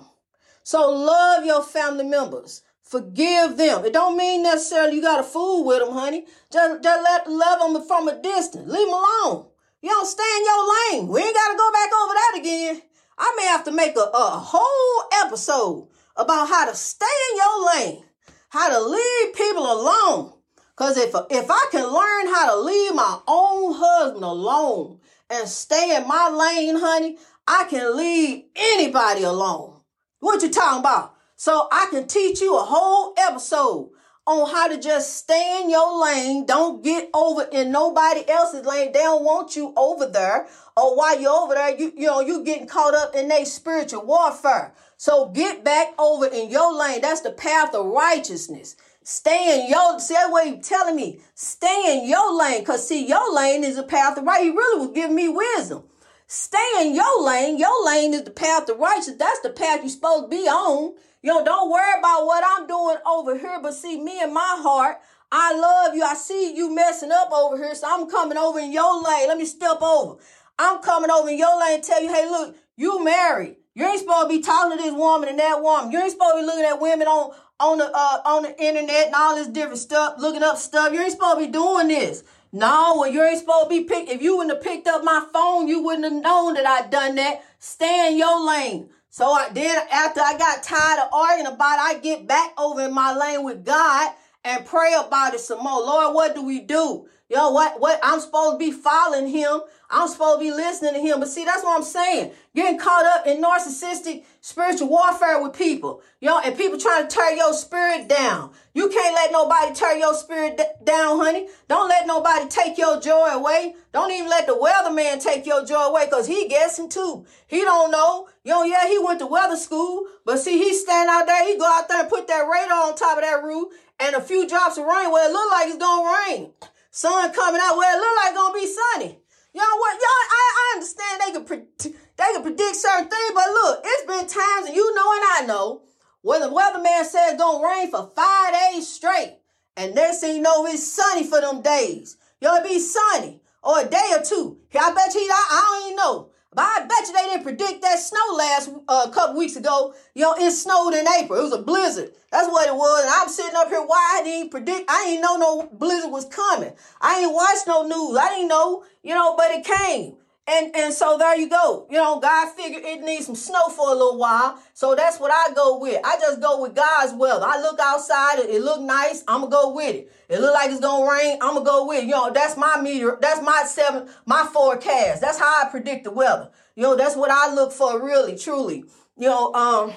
So 0.63 0.89
love 0.91 1.46
your 1.46 1.63
family 1.63 2.03
members. 2.03 2.62
Forgive 2.82 3.58
them. 3.58 3.86
It 3.86 3.94
don't 3.94 4.17
mean 4.17 4.44
necessarily 4.44 4.96
you 4.96 5.01
got 5.01 5.17
to 5.17 5.24
fool 5.24 5.65
with 5.65 5.79
them, 5.79 5.94
honey. 5.94 6.25
Just, 6.51 6.84
just 6.84 7.03
let 7.03 7.29
love 7.29 7.74
them 7.74 7.86
from 7.88 8.08
a 8.08 8.22
distance. 8.22 8.70
Leave 8.70 8.88
them 8.88 8.94
alone. 8.94 9.48
You 9.82 9.89
don't 9.89 10.06
stay 10.06 10.24
in 10.38 10.46
your 10.46 11.01
lane. 11.01 11.08
We 11.08 11.22
ain't 11.22 11.36
got 11.36 11.51
to 11.51 11.58
go 11.58 11.72
back 11.72 11.89
over 12.03 12.13
that 12.13 12.38
again. 12.39 12.82
I 13.17 13.34
may 13.38 13.46
have 13.46 13.63
to 13.65 13.72
make 13.72 13.96
a, 13.98 14.10
a 14.13 14.29
whole 14.39 15.10
episode 15.25 15.88
about 16.15 16.50
how 16.50 16.70
to 16.70 16.75
stay 16.75 17.06
in 17.32 17.38
your 17.38 17.75
lane, 17.75 18.03
how 18.50 18.70
to 18.70 18.79
leave 18.82 19.36
people 19.36 19.63
alone. 19.63 20.34
Cause 20.77 20.96
if 20.96 21.13
if 21.31 21.48
I 21.50 21.67
can 21.72 21.91
learn 21.91 22.34
how 22.34 22.51
to 22.51 22.62
leave 22.62 22.93
my 22.93 23.19
own 23.27 23.74
husband 23.75 24.24
alone 24.24 25.00
and 25.27 25.50
stay 25.50 25.96
in 25.96 26.07
my 26.07 26.29
lane, 26.29 26.77
honey, 26.79 27.17
I 27.48 27.65
can 27.67 27.98
leave 27.98 28.43
anybody 28.55 29.24
alone. 29.24 29.81
What 30.19 30.43
you 30.43 30.50
talking 30.50 30.81
about? 30.81 31.15
So 31.36 31.67
I 31.72 31.88
can 31.89 32.07
teach 32.07 32.41
you 32.41 32.57
a 32.57 32.62
whole 32.62 33.15
episode 33.17 33.89
on 34.27 34.50
how 34.50 34.67
to 34.67 34.79
just 34.79 35.15
stay 35.17 35.62
in 35.63 35.69
your 35.69 36.03
lane. 36.03 36.46
Don't 36.46 36.84
get 36.84 37.10
over 37.13 37.48
in 37.51 37.72
nobody 37.72 38.27
else's 38.29 38.65
lane. 38.65 38.91
They 38.91 39.00
don't 39.00 39.24
want 39.24 39.55
you 39.55 39.74
over 39.77 40.05
there. 40.05 40.48
Or 40.75 40.96
while 40.98 41.19
you're 41.19 41.31
over 41.31 41.53
there, 41.53 41.75
you, 41.75 41.93
you 41.96 42.07
know, 42.07 42.19
you 42.19 42.43
getting 42.43 42.67
caught 42.67 42.93
up 42.93 43.15
in 43.15 43.29
their 43.29 43.46
spiritual 43.46 44.05
warfare. 44.05 44.74
So 44.98 45.29
get 45.29 45.63
back 45.63 45.93
over 45.98 46.25
in 46.27 46.50
your 46.50 46.77
lane. 46.77 47.01
That's 47.01 47.22
the 47.22 47.31
path 47.31 47.74
of 47.74 47.86
righteousness. 47.86 48.75
Stay 49.10 49.62
in 49.62 49.70
your, 49.70 49.98
see 50.02 50.16
that 50.16 50.34
way 50.34 50.48
you 50.50 50.58
telling 50.58 50.94
me, 50.94 51.22
stay 51.34 51.98
in 51.98 52.10
your 52.10 52.38
lane. 52.38 52.66
Cause 52.66 52.86
see, 52.86 53.08
your 53.08 53.34
lane 53.34 53.64
is 53.64 53.78
the 53.78 53.84
path 53.84 54.18
of 54.18 54.26
right. 54.26 54.44
He 54.44 54.50
really 54.50 54.86
was 54.86 54.94
giving 54.94 55.16
me 55.16 55.30
wisdom. 55.30 55.84
Stay 56.28 56.72
in 56.82 56.94
your 56.94 57.24
lane. 57.24 57.58
Your 57.58 57.86
lane 57.86 58.14
is 58.14 58.24
the 58.24 58.32
path 58.32 58.68
of 58.68 58.78
righteousness. 58.80 59.16
That's 59.18 59.40
the 59.40 59.52
path 59.52 59.80
you're 59.80 59.88
supposed 59.88 60.26
to 60.26 60.28
be 60.28 60.44
on. 60.50 60.96
Yo, 61.22 61.42
don't 61.46 61.72
worry 61.72 61.98
about 61.98 62.26
what 62.26 62.44
I'm 62.46 62.68
doing 62.68 62.98
over 63.06 63.38
here, 63.38 63.62
but 63.64 63.76
see, 63.76 63.98
me 63.98 64.22
and 64.22 64.34
my 64.34 64.58
heart, 64.60 64.98
I 65.32 65.58
love 65.58 65.96
you. 65.96 66.04
I 66.04 66.14
see 66.14 66.54
you 66.54 66.76
messing 66.76 67.14
up 67.14 67.32
over 67.32 67.56
here, 67.56 67.76
so 67.76 67.88
I'm 67.90 68.10
coming 68.10 68.38
over 68.38 68.60
in 68.60 68.74
your 68.74 69.02
lane. 69.02 69.30
Let 69.30 69.38
me 69.38 69.46
step 69.46 69.82
over. 69.82 70.22
I'm 70.60 70.82
coming 70.82 71.12
over 71.12 71.30
in 71.30 71.38
your 71.38 71.58
lane 71.58 71.76
and 71.76 71.84
tell 71.84 72.04
you, 72.04 72.14
hey, 72.14 72.30
look, 72.30 72.58
you 72.76 73.02
married. 73.06 73.56
You 73.74 73.86
ain't 73.86 74.00
supposed 74.00 74.24
to 74.24 74.36
be 74.36 74.42
talking 74.42 74.76
to 74.76 74.84
this 74.84 74.92
woman 74.92 75.30
and 75.30 75.38
that 75.38 75.62
woman. 75.62 75.92
You 75.92 76.02
ain't 76.02 76.12
supposed 76.12 76.34
to 76.34 76.40
be 76.42 76.46
looking 76.46 76.66
at 76.66 76.82
women 76.82 77.08
on 77.08 77.32
on 77.60 77.80
the 77.80 77.90
uh, 77.94 78.22
on 78.26 78.44
the 78.44 78.64
internet 78.64 79.08
and 79.08 79.16
all 79.16 79.36
this 79.36 79.48
different 79.48 79.80
stuff, 79.80 80.16
looking 80.18 80.44
up 80.44 80.58
stuff. 80.58 80.94
You 80.94 81.02
ain't 81.02 81.12
supposed 81.12 81.40
to 81.40 81.46
be 81.46 81.52
doing 81.52 81.88
this. 81.88 82.24
No, 82.52 82.96
well, 82.98 83.12
you 83.12 83.24
ain't 83.24 83.40
supposed 83.40 83.66
to 83.66 83.70
be 83.70 83.84
picked. 83.84 84.10
If 84.10 84.22
you 84.22 84.38
wouldn't 84.38 84.56
have 84.56 84.64
picked 84.64 84.88
up 84.88 85.04
my 85.04 85.26
phone, 85.34 85.68
you 85.68 85.84
wouldn't 85.84 86.06
have 86.06 86.24
known 86.24 86.54
that 86.54 86.66
I'd 86.66 86.90
done 86.90 87.16
that. 87.16 87.44
Stay 87.60 88.12
in 88.12 88.18
your 88.18 88.46
lane. 88.46 88.90
So 89.10 89.32
I 89.32 89.50
then 89.50 89.86
after 89.92 90.22
I 90.22 90.38
got 90.38 90.64
tired 90.64 91.00
of 91.00 91.14
arguing 91.14 91.54
about 91.54 91.80
it, 91.80 91.98
I 91.98 92.00
get 92.00 92.28
back 92.28 92.52
over 92.58 92.82
in 92.82 92.94
my 92.94 93.16
lane 93.16 93.44
with 93.44 93.66
God 93.66 94.14
and 94.44 94.66
pray 94.66 94.94
about 94.94 95.34
it 95.34 95.40
some 95.40 95.64
more. 95.64 95.82
Lord, 95.82 96.16
what 96.16 96.36
do 96.36 96.44
we 96.44 96.62
do? 96.62 97.08
Yo, 97.30 97.50
what 97.50 97.80
what 97.82 98.00
I'm 98.04 98.20
supposed 98.20 98.54
to 98.54 98.58
be 98.58 98.72
following 98.72 99.28
him. 99.28 99.62
I'm 99.89 100.10
supposed 100.10 100.39
to 100.39 100.46
be 100.46 100.51
listening 100.51 100.94
to 100.94 101.00
him. 101.00 101.20
But 101.20 101.29
see, 101.29 101.46
that's 101.46 101.63
what 101.63 101.77
I'm 101.77 101.84
saying. 101.84 102.32
Getting 102.56 102.77
caught 102.79 103.06
up 103.06 103.25
in 103.25 103.41
narcissistic 103.41 104.25
spiritual 104.41 104.89
warfare 104.89 105.41
with 105.41 105.53
people. 105.53 106.01
You 106.20 106.27
know, 106.27 106.39
and 106.39 106.58
people 106.58 106.77
trying 106.77 107.08
to 107.08 107.15
tear 107.15 107.36
your 107.36 107.53
spirit 107.53 108.10
down. 108.10 108.51
You 108.74 108.89
can't 108.89 109.15
let 109.15 109.32
nobody 109.32 109.74
tear 109.74 109.98
your 109.98 110.13
spirit 110.13 110.58
d- 110.58 110.63
down, 110.84 111.20
honey. 111.20 111.48
Don't 111.70 111.88
let 111.88 112.06
nobody 112.06 112.48
take 112.50 112.77
your 112.77 113.00
joy 113.00 113.27
away. 113.27 113.75
Don't 113.94 114.12
even 114.12 114.29
let 114.29 114.46
the 114.46 114.53
weatherman 114.53 115.24
take 115.24 115.46
your 115.46 115.63
joy 115.65 115.86
away 115.86 116.06
because 116.06 116.27
he 116.27 116.48
guessing 116.48 116.89
too. 116.89 117.25
He 117.48 117.62
don't 117.62 117.91
know. 117.91 118.27
You 118.44 118.51
know, 118.51 118.63
yeah, 118.63 118.88
he 118.88 119.00
went 119.00 119.20
to 119.20 119.25
weather 119.27 119.58
school, 119.58 120.06
but 120.25 120.39
see, 120.39 120.58
he 120.58 120.74
stand 120.74 121.10
out 121.10 121.25
there. 121.25 121.46
He 121.48 121.58
go 121.58 121.65
out 121.65 121.88
there 121.88 122.01
and 122.01 122.10
put 122.10 122.27
that 122.27 122.48
radar 122.48 122.89
on 122.89 122.96
top 122.96 123.17
of 123.17 123.24
that 123.24 123.44
roof 123.44 123.74
and 124.00 124.15
a 124.15 124.22
few 124.22 124.48
drops 124.48 124.77
of 124.77 124.86
rain. 124.86 125.12
Well, 125.12 125.29
it 125.29 125.34
look 125.34 125.51
like 125.51 125.67
it's 125.67 125.77
going 125.77 126.06
to 126.06 126.34
rain. 126.34 126.53
Sun 126.91 127.34
coming 127.34 127.62
out. 127.63 127.77
Well, 127.77 127.96
it 127.96 128.00
look 128.00 128.17
like 128.17 128.32
it's 128.32 128.38
going 128.38 128.53
to 128.53 128.60
be 128.60 128.74
sunny. 128.74 129.20
Y'all 129.58 129.80
what? 129.80 129.98
Y'all, 129.98 130.26
I, 130.30 130.44
I 130.54 130.66
understand 130.76 131.22
they 131.22 131.32
can 131.32 131.46
pre- 131.46 131.94
they 132.16 132.32
can 132.32 132.44
predict 132.44 132.76
certain 132.76 133.10
things, 133.10 133.32
but 133.34 133.50
look, 133.50 133.82
it's 133.84 134.06
been 134.06 134.28
times, 134.28 134.68
and 134.68 134.76
you 134.76 134.94
know 134.94 135.12
and 135.14 135.26
I 135.34 135.46
know, 135.48 135.82
where 136.22 136.40
the 136.40 136.46
weatherman 136.46 137.04
said 137.06 137.32
it's 137.34 137.42
gonna 137.42 137.68
rain 137.68 137.90
for 137.90 138.12
five 138.16 138.54
days 138.54 138.88
straight, 138.88 139.40
and 139.76 139.96
next 139.96 140.20
thing 140.20 140.36
you 140.36 140.42
know, 140.44 140.68
it's 140.68 140.94
sunny 140.94 141.24
for 141.24 141.42
them 141.42 141.64
days. 141.64 142.18
Y'all 142.40 142.62
be 142.62 142.78
sunny 142.80 143.42
or 143.64 143.82
a 143.82 143.86
day 143.90 144.12
or 144.16 144.24
two. 144.24 144.60
I 144.80 144.94
bet 144.94 145.16
you, 145.16 145.28
I, 145.32 145.46
I 145.50 145.80
don't 145.80 145.88
even 145.88 145.96
know. 145.96 146.30
But 146.54 146.63
I 146.63 146.86
bet 146.88 147.08
you 147.08 147.13
they 147.13 147.25
didn't 147.30 147.44
predict 147.44 147.82
that 147.82 148.00
snow 148.00 148.36
last 148.36 148.72
uh, 148.88 149.10
couple 149.10 149.38
weeks 149.38 149.56
ago. 149.56 149.94
You 150.16 150.24
know, 150.24 150.36
it 150.36 150.51
snowed 150.51 150.94
in 150.94 151.06
April. 151.20 151.39
It 151.39 151.44
was 151.44 151.54
a 151.54 151.62
blizzard. 151.62 152.12
That's 152.32 152.48
what 152.48 152.68
it 152.68 152.75
was. 152.75 153.04
And 153.04 153.13
I'm 153.13 153.30
sitting 153.30 153.56
up 153.56 153.68
here. 153.70 153.82
Why 153.82 154.20
I 154.20 154.24
didn't 154.24 154.51
predict? 154.51 154.89
I 154.89 155.06
didn't 155.06 155.22
know 155.22 155.38
no 155.38 155.70
blizzard 155.74 156.12
was 156.12 156.25
coming. 156.25 156.74
I 157.01 157.22
didn't 157.22 157.36
watch 157.36 157.58
no 157.68 157.84
news. 157.84 158.18
I 158.18 158.30
didn't 158.30 158.48
know. 158.48 158.86
You 159.04 159.13
know, 159.13 159.36
but 159.36 159.51
it 159.51 159.66
came. 159.66 160.16
And 160.50 160.74
and 160.75 160.94
so 160.94 161.18
there 161.18 161.38
you 161.38 161.50
go. 161.50 161.88
You 161.89 161.98
know, 161.98 162.22
God 162.22 162.50
figured 162.54 162.84
it 162.86 163.01
needs 163.01 163.25
some 163.25 163.36
snow 163.36 163.68
for 163.68 163.89
a 163.89 163.94
little 163.94 164.18
while. 164.18 164.58
So 164.74 164.96
that's 164.96 165.20
what 165.20 165.30
I 165.30 165.54
go 165.54 165.77
with. 165.77 166.00
I 166.06 166.18
just 166.20 166.39
go 166.39 166.62
with 166.62 166.74
God's 166.74 167.13
weather. 167.13 167.46
I 167.46 167.62
look 167.62 167.77
outside, 167.82 168.39
it, 168.39 168.50
it 168.50 168.62
look 168.62 168.82
nice, 168.82 169.25
I'ma 169.27 169.48
go 169.48 169.74
with 169.74 169.94
it. 169.94 170.12
It 170.30 170.39
look 170.39 170.54
like 170.54 170.72
it's 170.72 170.80
gonna 170.80 171.12
rain, 171.12 171.38
I'ma 171.42 171.60
go 171.60 171.86
with 171.86 172.04
it. 172.04 172.06
You 172.06 172.12
know, 172.12 172.32
that's 172.32 172.56
my 172.56 172.80
meteor, 172.80 173.18
that's 173.20 173.42
my 173.42 173.63
seven, 173.68 174.08
my 174.25 174.48
forecast. 174.54 175.20
That's 175.20 175.38
how 175.38 175.66
I 175.66 175.70
predict 175.70 176.06
the 176.06 176.12
weather. 176.12 176.50
You 176.75 176.84
know, 176.84 176.96
that's 176.96 177.18
what 177.18 177.30
I 177.30 177.54
look 177.54 177.74
for 177.74 178.01
really, 178.01 178.38
truly. 178.38 178.86
You 179.18 179.27
know, 179.27 179.54
um, 179.54 179.94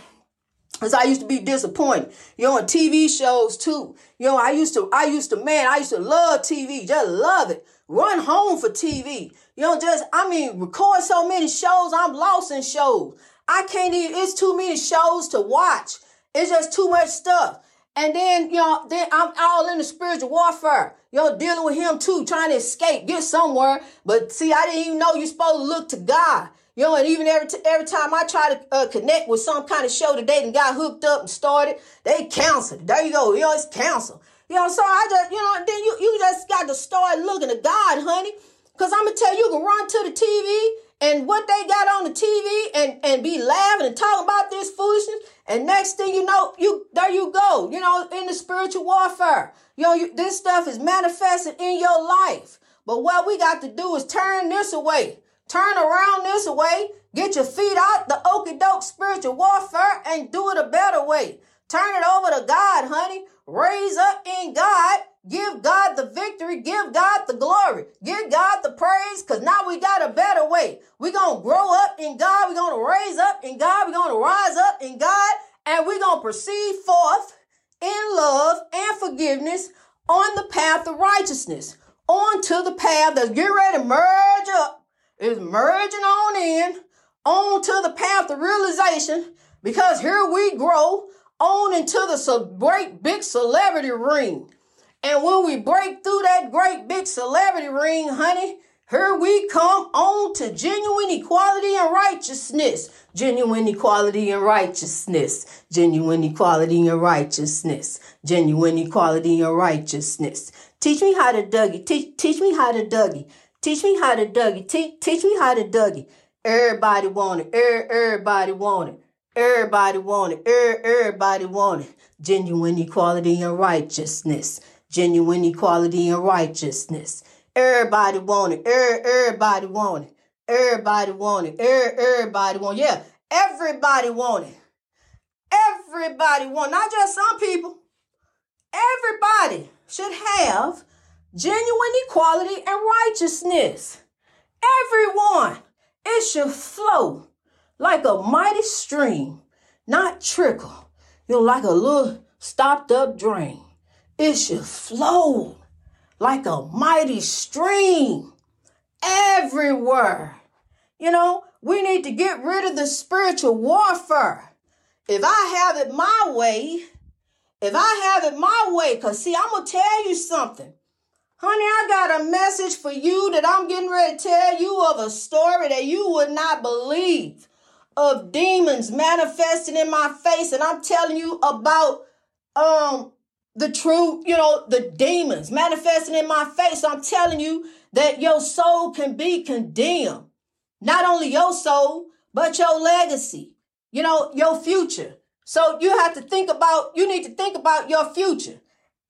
Cause 0.81 0.95
I 0.95 1.03
used 1.03 1.21
to 1.21 1.27
be 1.27 1.41
disappointed, 1.41 2.11
you 2.39 2.47
know, 2.47 2.57
in 2.57 2.65
TV 2.65 3.07
shows 3.11 3.59
too. 3.59 3.95
You 4.19 4.29
know, 4.29 4.39
I 4.39 4.53
used 4.53 4.73
to, 4.75 4.89
I 4.95 5.05
used 5.05 5.29
to, 5.29 5.45
man, 5.45 5.67
I 5.67 5.77
used 5.77 5.91
to 5.91 5.99
love 5.99 6.41
TV, 6.41 6.89
just 6.89 7.07
love 7.07 7.51
it. 7.51 7.67
Run 7.87 8.21
home 8.21 8.59
for 8.59 8.71
TV. 8.71 9.33
You 9.61 9.67
know, 9.67 9.79
just, 9.79 10.05
I 10.11 10.27
mean, 10.27 10.59
record 10.59 11.03
so 11.03 11.29
many 11.29 11.47
shows, 11.47 11.93
I'm 11.95 12.15
lost 12.15 12.51
in 12.51 12.63
shows. 12.63 13.15
I 13.47 13.67
can't 13.71 13.93
even, 13.93 14.17
it's 14.17 14.33
too 14.33 14.57
many 14.57 14.75
shows 14.79 15.29
to 15.29 15.43
watch. 15.43 15.97
It's 16.35 16.49
just 16.49 16.73
too 16.73 16.89
much 16.89 17.09
stuff. 17.09 17.63
And 17.95 18.15
then, 18.15 18.49
you 18.49 18.57
know, 18.57 18.87
then 18.89 19.07
I'm 19.13 19.35
all 19.39 19.71
in 19.71 19.77
the 19.77 19.85
spiritual 19.85 20.31
warfare. 20.31 20.95
You 21.13 21.19
know, 21.19 21.37
dealing 21.37 21.63
with 21.67 21.75
him 21.75 21.99
too, 21.99 22.25
trying 22.25 22.53
to 22.53 22.57
escape, 22.57 23.07
get 23.07 23.23
somewhere. 23.23 23.83
But 24.07 24.33
see, 24.33 24.51
I 24.51 24.65
didn't 24.65 24.87
even 24.87 24.99
know 24.99 25.13
you're 25.15 25.27
supposed 25.27 25.57
to 25.57 25.63
look 25.63 25.89
to 25.91 25.99
God. 25.99 26.49
You 26.75 26.85
know, 26.85 26.97
and 26.97 27.07
even 27.07 27.27
every 27.27 27.49
t- 27.49 27.59
every 27.67 27.85
time 27.85 28.15
I 28.15 28.25
try 28.25 28.55
to 28.55 28.61
uh, 28.73 28.87
connect 28.87 29.29
with 29.29 29.41
some 29.41 29.67
kind 29.67 29.85
of 29.85 29.91
show 29.91 30.17
today 30.17 30.43
and 30.43 30.55
got 30.55 30.75
hooked 30.75 31.05
up 31.05 31.21
and 31.21 31.29
started, 31.29 31.77
they 32.05 32.25
cancel. 32.25 32.79
There 32.79 33.05
you 33.05 33.13
go. 33.13 33.35
You 33.35 33.41
know, 33.41 33.53
it's 33.53 33.67
cancel. 33.67 34.23
You 34.49 34.57
know, 34.57 34.69
so 34.69 34.83
I 34.83 35.07
just, 35.11 35.31
you 35.31 35.37
know, 35.37 35.65
then 35.67 35.79
you, 35.85 35.97
you 36.01 36.19
just 36.19 36.49
got 36.49 36.67
to 36.67 36.75
start 36.75 37.19
looking 37.19 37.51
to 37.51 37.57
God, 37.57 38.03
honey. 38.03 38.33
Because 38.81 38.95
I'm 38.95 39.05
going 39.05 39.15
to 39.15 39.23
tell 39.23 39.37
you, 39.37 39.45
you 39.45 39.51
can 39.51 39.63
run 39.63 39.89
to 39.89 40.01
the 40.05 40.13
TV 40.13 40.69
and 41.03 41.27
what 41.27 41.47
they 41.47 41.69
got 41.69 41.87
on 41.89 42.05
the 42.05 42.19
TV 42.19 42.69
and, 42.75 43.05
and 43.05 43.23
be 43.23 43.39
laughing 43.39 43.89
and 43.89 43.95
talking 43.95 44.25
about 44.25 44.49
this 44.49 44.71
foolishness. 44.71 45.17
And 45.47 45.67
next 45.67 45.99
thing 45.99 46.15
you 46.15 46.25
know, 46.25 46.55
you 46.59 46.87
there 46.95 47.11
you 47.11 47.31
go, 47.31 47.71
you 47.71 47.79
know, 47.79 48.09
in 48.11 48.25
the 48.25 48.33
spiritual 48.33 48.87
warfare. 48.87 49.53
You 49.77 49.85
know, 49.85 49.93
you, 49.93 50.17
this 50.17 50.39
stuff 50.39 50.67
is 50.67 50.79
manifested 50.79 51.57
in 51.61 51.79
your 51.79 52.03
life. 52.03 52.59
But 52.87 53.03
what 53.03 53.27
we 53.27 53.37
got 53.37 53.61
to 53.61 53.69
do 53.69 53.97
is 53.97 54.07
turn 54.07 54.49
this 54.49 54.73
away. 54.73 55.19
Turn 55.47 55.77
around 55.77 56.25
this 56.25 56.47
away. 56.47 56.89
Get 57.15 57.35
your 57.35 57.45
feet 57.45 57.77
out 57.77 58.09
the 58.09 58.23
okey 58.25 58.57
doke 58.57 58.83
spiritual 58.83 59.35
warfare 59.35 60.01
and 60.07 60.33
do 60.33 60.49
it 60.53 60.57
a 60.57 60.71
better 60.71 61.05
way. 61.05 61.41
Turn 61.69 61.97
it 61.97 62.09
over 62.09 62.41
to 62.41 62.47
God, 62.47 62.89
honey. 62.89 63.25
Raise 63.47 63.99
up 63.99 64.27
in 64.27 64.55
God 64.55 65.01
Give 65.31 65.63
God 65.63 65.97
the 65.97 66.07
victory. 66.07 66.63
Give 66.63 66.93
God 66.93 67.23
the 67.29 67.35
glory. 67.35 67.87
Give 68.05 68.31
God 68.31 68.61
the 68.63 68.73
praise 68.73 69.23
because 69.23 69.43
now 69.43 69.63
we 69.69 69.81
got 69.81 70.11
a 70.11 70.13
better 70.13 70.49
way. 70.49 70.81
We're 70.99 71.13
going 71.13 71.39
to 71.39 71.43
grow 71.45 71.75
up 71.75 71.97
in 72.01 72.19
God. 72.19 72.51
We're 72.51 72.57
going 72.57 72.79
to 72.79 72.89
raise 72.91 73.19
up 73.19 73.41
in 73.45 73.59
God. 73.59 73.89
We're 73.89 73.95
going 73.95 74.15
to 74.15 74.21
rise 74.23 74.57
up 74.59 74.79
in 74.83 74.99
God 74.99 75.35
and 75.67 75.87
we're 75.87 76.01
going 76.01 76.19
to 76.19 76.23
proceed 76.23 76.75
forth 76.87 77.39
in 77.83 78.17
love 78.17 78.59
and 78.75 78.99
forgiveness 78.99 79.71
on 80.09 80.37
the 80.37 80.49
path 80.51 80.89
of 80.89 80.99
righteousness. 80.99 81.79
On 82.09 82.43
to 82.43 82.63
the 82.65 82.75
path 82.75 83.15
that's 83.17 83.31
getting 83.31 83.55
ready 83.55 83.79
to 83.79 83.85
merge 83.85 84.49
up. 84.55 84.85
Is 85.21 85.39
merging 85.41 86.01
on 86.01 86.37
in. 86.37 86.81
onto 87.25 87.73
the 87.83 87.95
path 87.97 88.31
of 88.31 88.41
realization 88.41 89.35
because 89.63 90.01
here 90.01 90.27
we 90.33 90.57
grow 90.57 91.07
on 91.41 91.75
into 91.75 91.93
the 91.93 92.57
great 92.59 93.03
big 93.03 93.23
celebrity 93.23 93.91
ring. 93.93 94.51
And 95.03 95.25
when 95.25 95.47
we 95.47 95.57
break 95.57 96.05
through 96.05 96.21
that 96.25 96.51
great 96.53 96.87
big 96.87 97.07
celebrity 97.07 97.69
ring, 97.69 98.09
honey, 98.09 98.59
here 98.91 99.17
we 99.17 99.49
come 99.49 99.89
on 99.95 100.35
to 100.35 100.53
genuine 100.53 101.11
equality 101.11 101.75
and 101.77 101.93
righteousness. 101.93 102.91
Genuine 103.15 103.67
equality 103.69 104.31
and 104.31 104.43
righteousness. 104.43 105.65
Genuine 105.73 106.25
equality 106.25 106.87
and 106.87 107.01
righteousness. 107.01 107.99
Genuine 108.27 108.77
equality 108.77 109.41
and 109.41 109.57
righteousness. 109.57 110.53
Teach 110.81 111.01
me 111.01 111.15
how 111.15 111.33
to 111.33 111.45
Dougie. 111.45 111.87
Teach, 111.87 112.17
teach 112.19 112.41
me 112.41 112.53
how 112.53 112.73
to 112.73 112.85
Dougie. 112.85 113.27
Teach 113.63 113.83
me 113.83 113.99
how 113.99 114.17
to 114.17 114.27
Dougie. 114.27 114.69
Teach, 114.69 115.01
teach 115.01 115.25
me 115.25 115.35
how 115.39 115.55
to 115.55 115.65
Dougie. 115.65 116.09
Everybody 116.45 117.07
want 117.07 117.41
it. 117.41 117.55
Everybody 117.55 118.53
want 118.53 118.91
it. 118.91 119.01
Everybody 119.35 119.99
want 119.99 120.33
it. 120.35 120.47
Everybody 120.47 121.47
want 121.47 121.83
it. 121.83 121.95
Genuine 122.21 122.79
equality 122.79 123.41
and 123.41 123.59
righteousness 123.59 124.61
genuine 124.91 125.45
equality 125.45 126.09
and 126.09 126.23
righteousness. 126.25 127.23
Everybody 127.55 128.19
want 128.19 128.53
it. 128.55 128.67
Er, 128.67 129.01
everybody 129.05 129.67
want 129.67 130.05
it. 130.07 130.15
Everybody 130.49 131.13
want 131.13 131.47
it. 131.47 131.61
Er, 131.61 131.95
everybody 131.99 132.59
want 132.59 132.79
it. 132.79 132.83
Yeah, 132.83 133.03
everybody 133.31 134.11
want 134.11 134.47
it. 134.47 134.57
Everybody 135.53 136.47
want, 136.47 136.71
not 136.71 136.91
just 136.91 137.15
some 137.15 137.41
people. 137.41 137.79
Everybody 138.73 139.71
should 139.89 140.13
have 140.13 140.85
genuine 141.35 141.93
equality 142.07 142.63
and 142.67 142.81
righteousness. 143.07 144.03
Everyone. 144.87 145.59
It 146.05 146.23
should 146.25 146.51
flow 146.51 147.29
like 147.79 148.05
a 148.05 148.23
mighty 148.23 148.63
stream, 148.63 149.43
not 149.87 150.21
trickle. 150.21 150.91
You 151.29 151.37
know, 151.37 151.41
like 151.43 151.65
a 151.65 151.71
little 151.71 152.25
stopped 152.39 152.91
up 152.91 153.19
drain. 153.19 153.61
It 154.21 154.35
should 154.35 154.67
flow 154.67 155.57
like 156.19 156.45
a 156.45 156.61
mighty 156.67 157.23
stream 157.23 158.35
everywhere. 159.03 160.37
You 160.99 161.11
know, 161.11 161.45
we 161.63 161.81
need 161.81 162.05
to 162.05 162.11
get 162.11 162.45
rid 162.45 162.67
of 162.67 162.77
the 162.77 162.87
spiritual 162.87 163.55
warfare. 163.55 164.53
If 165.09 165.23
I 165.25 165.55
have 165.65 165.79
it 165.79 165.95
my 165.95 166.35
way, 166.37 166.85
if 167.63 167.75
I 167.75 168.21
have 168.21 168.31
it 168.31 168.39
my 168.39 168.67
way, 168.69 168.97
because 168.97 169.25
see, 169.25 169.35
I'm 169.35 169.49
going 169.49 169.65
to 169.65 169.73
tell 169.73 170.09
you 170.11 170.15
something. 170.15 170.75
Honey, 171.37 171.65
I 171.65 171.87
got 171.89 172.21
a 172.21 172.25
message 172.25 172.77
for 172.77 172.93
you 172.93 173.31
that 173.31 173.49
I'm 173.49 173.69
getting 173.69 173.91
ready 173.91 174.19
to 174.19 174.23
tell 174.23 174.61
you 174.61 174.85
of 174.85 174.99
a 174.99 175.09
story 175.09 175.69
that 175.69 175.87
you 175.87 176.11
would 176.11 176.31
not 176.31 176.61
believe 176.61 177.49
of 177.97 178.33
demons 178.33 178.91
manifesting 178.91 179.77
in 179.77 179.91
my 179.91 180.15
face. 180.23 180.53
And 180.53 180.63
I'm 180.63 180.83
telling 180.83 181.17
you 181.17 181.39
about 181.39 182.03
um 182.55 183.13
the 183.55 183.71
true, 183.71 184.23
you 184.27 184.37
know, 184.37 184.65
the 184.69 184.93
demons 184.97 185.51
manifesting 185.51 186.15
in 186.15 186.29
my 186.29 186.45
face. 186.57 186.85
I'm 186.85 187.03
telling 187.03 187.41
you 187.41 187.67
that 187.93 188.21
your 188.21 188.41
soul 188.41 188.93
can 188.93 189.17
be 189.17 189.43
condemned. 189.43 190.27
Not 190.81 191.05
only 191.05 191.29
your 191.29 191.53
soul, 191.53 192.07
but 192.33 192.59
your 192.59 192.81
legacy, 192.81 193.53
you 193.91 194.03
know, 194.03 194.31
your 194.35 194.59
future. 194.61 195.17
So 195.45 195.79
you 195.81 195.91
have 195.99 196.15
to 196.15 196.23
think 196.23 196.49
about, 196.49 196.93
you 196.95 197.09
need 197.09 197.25
to 197.25 197.35
think 197.35 197.57
about 197.57 197.91
your 197.91 198.13
future 198.15 198.61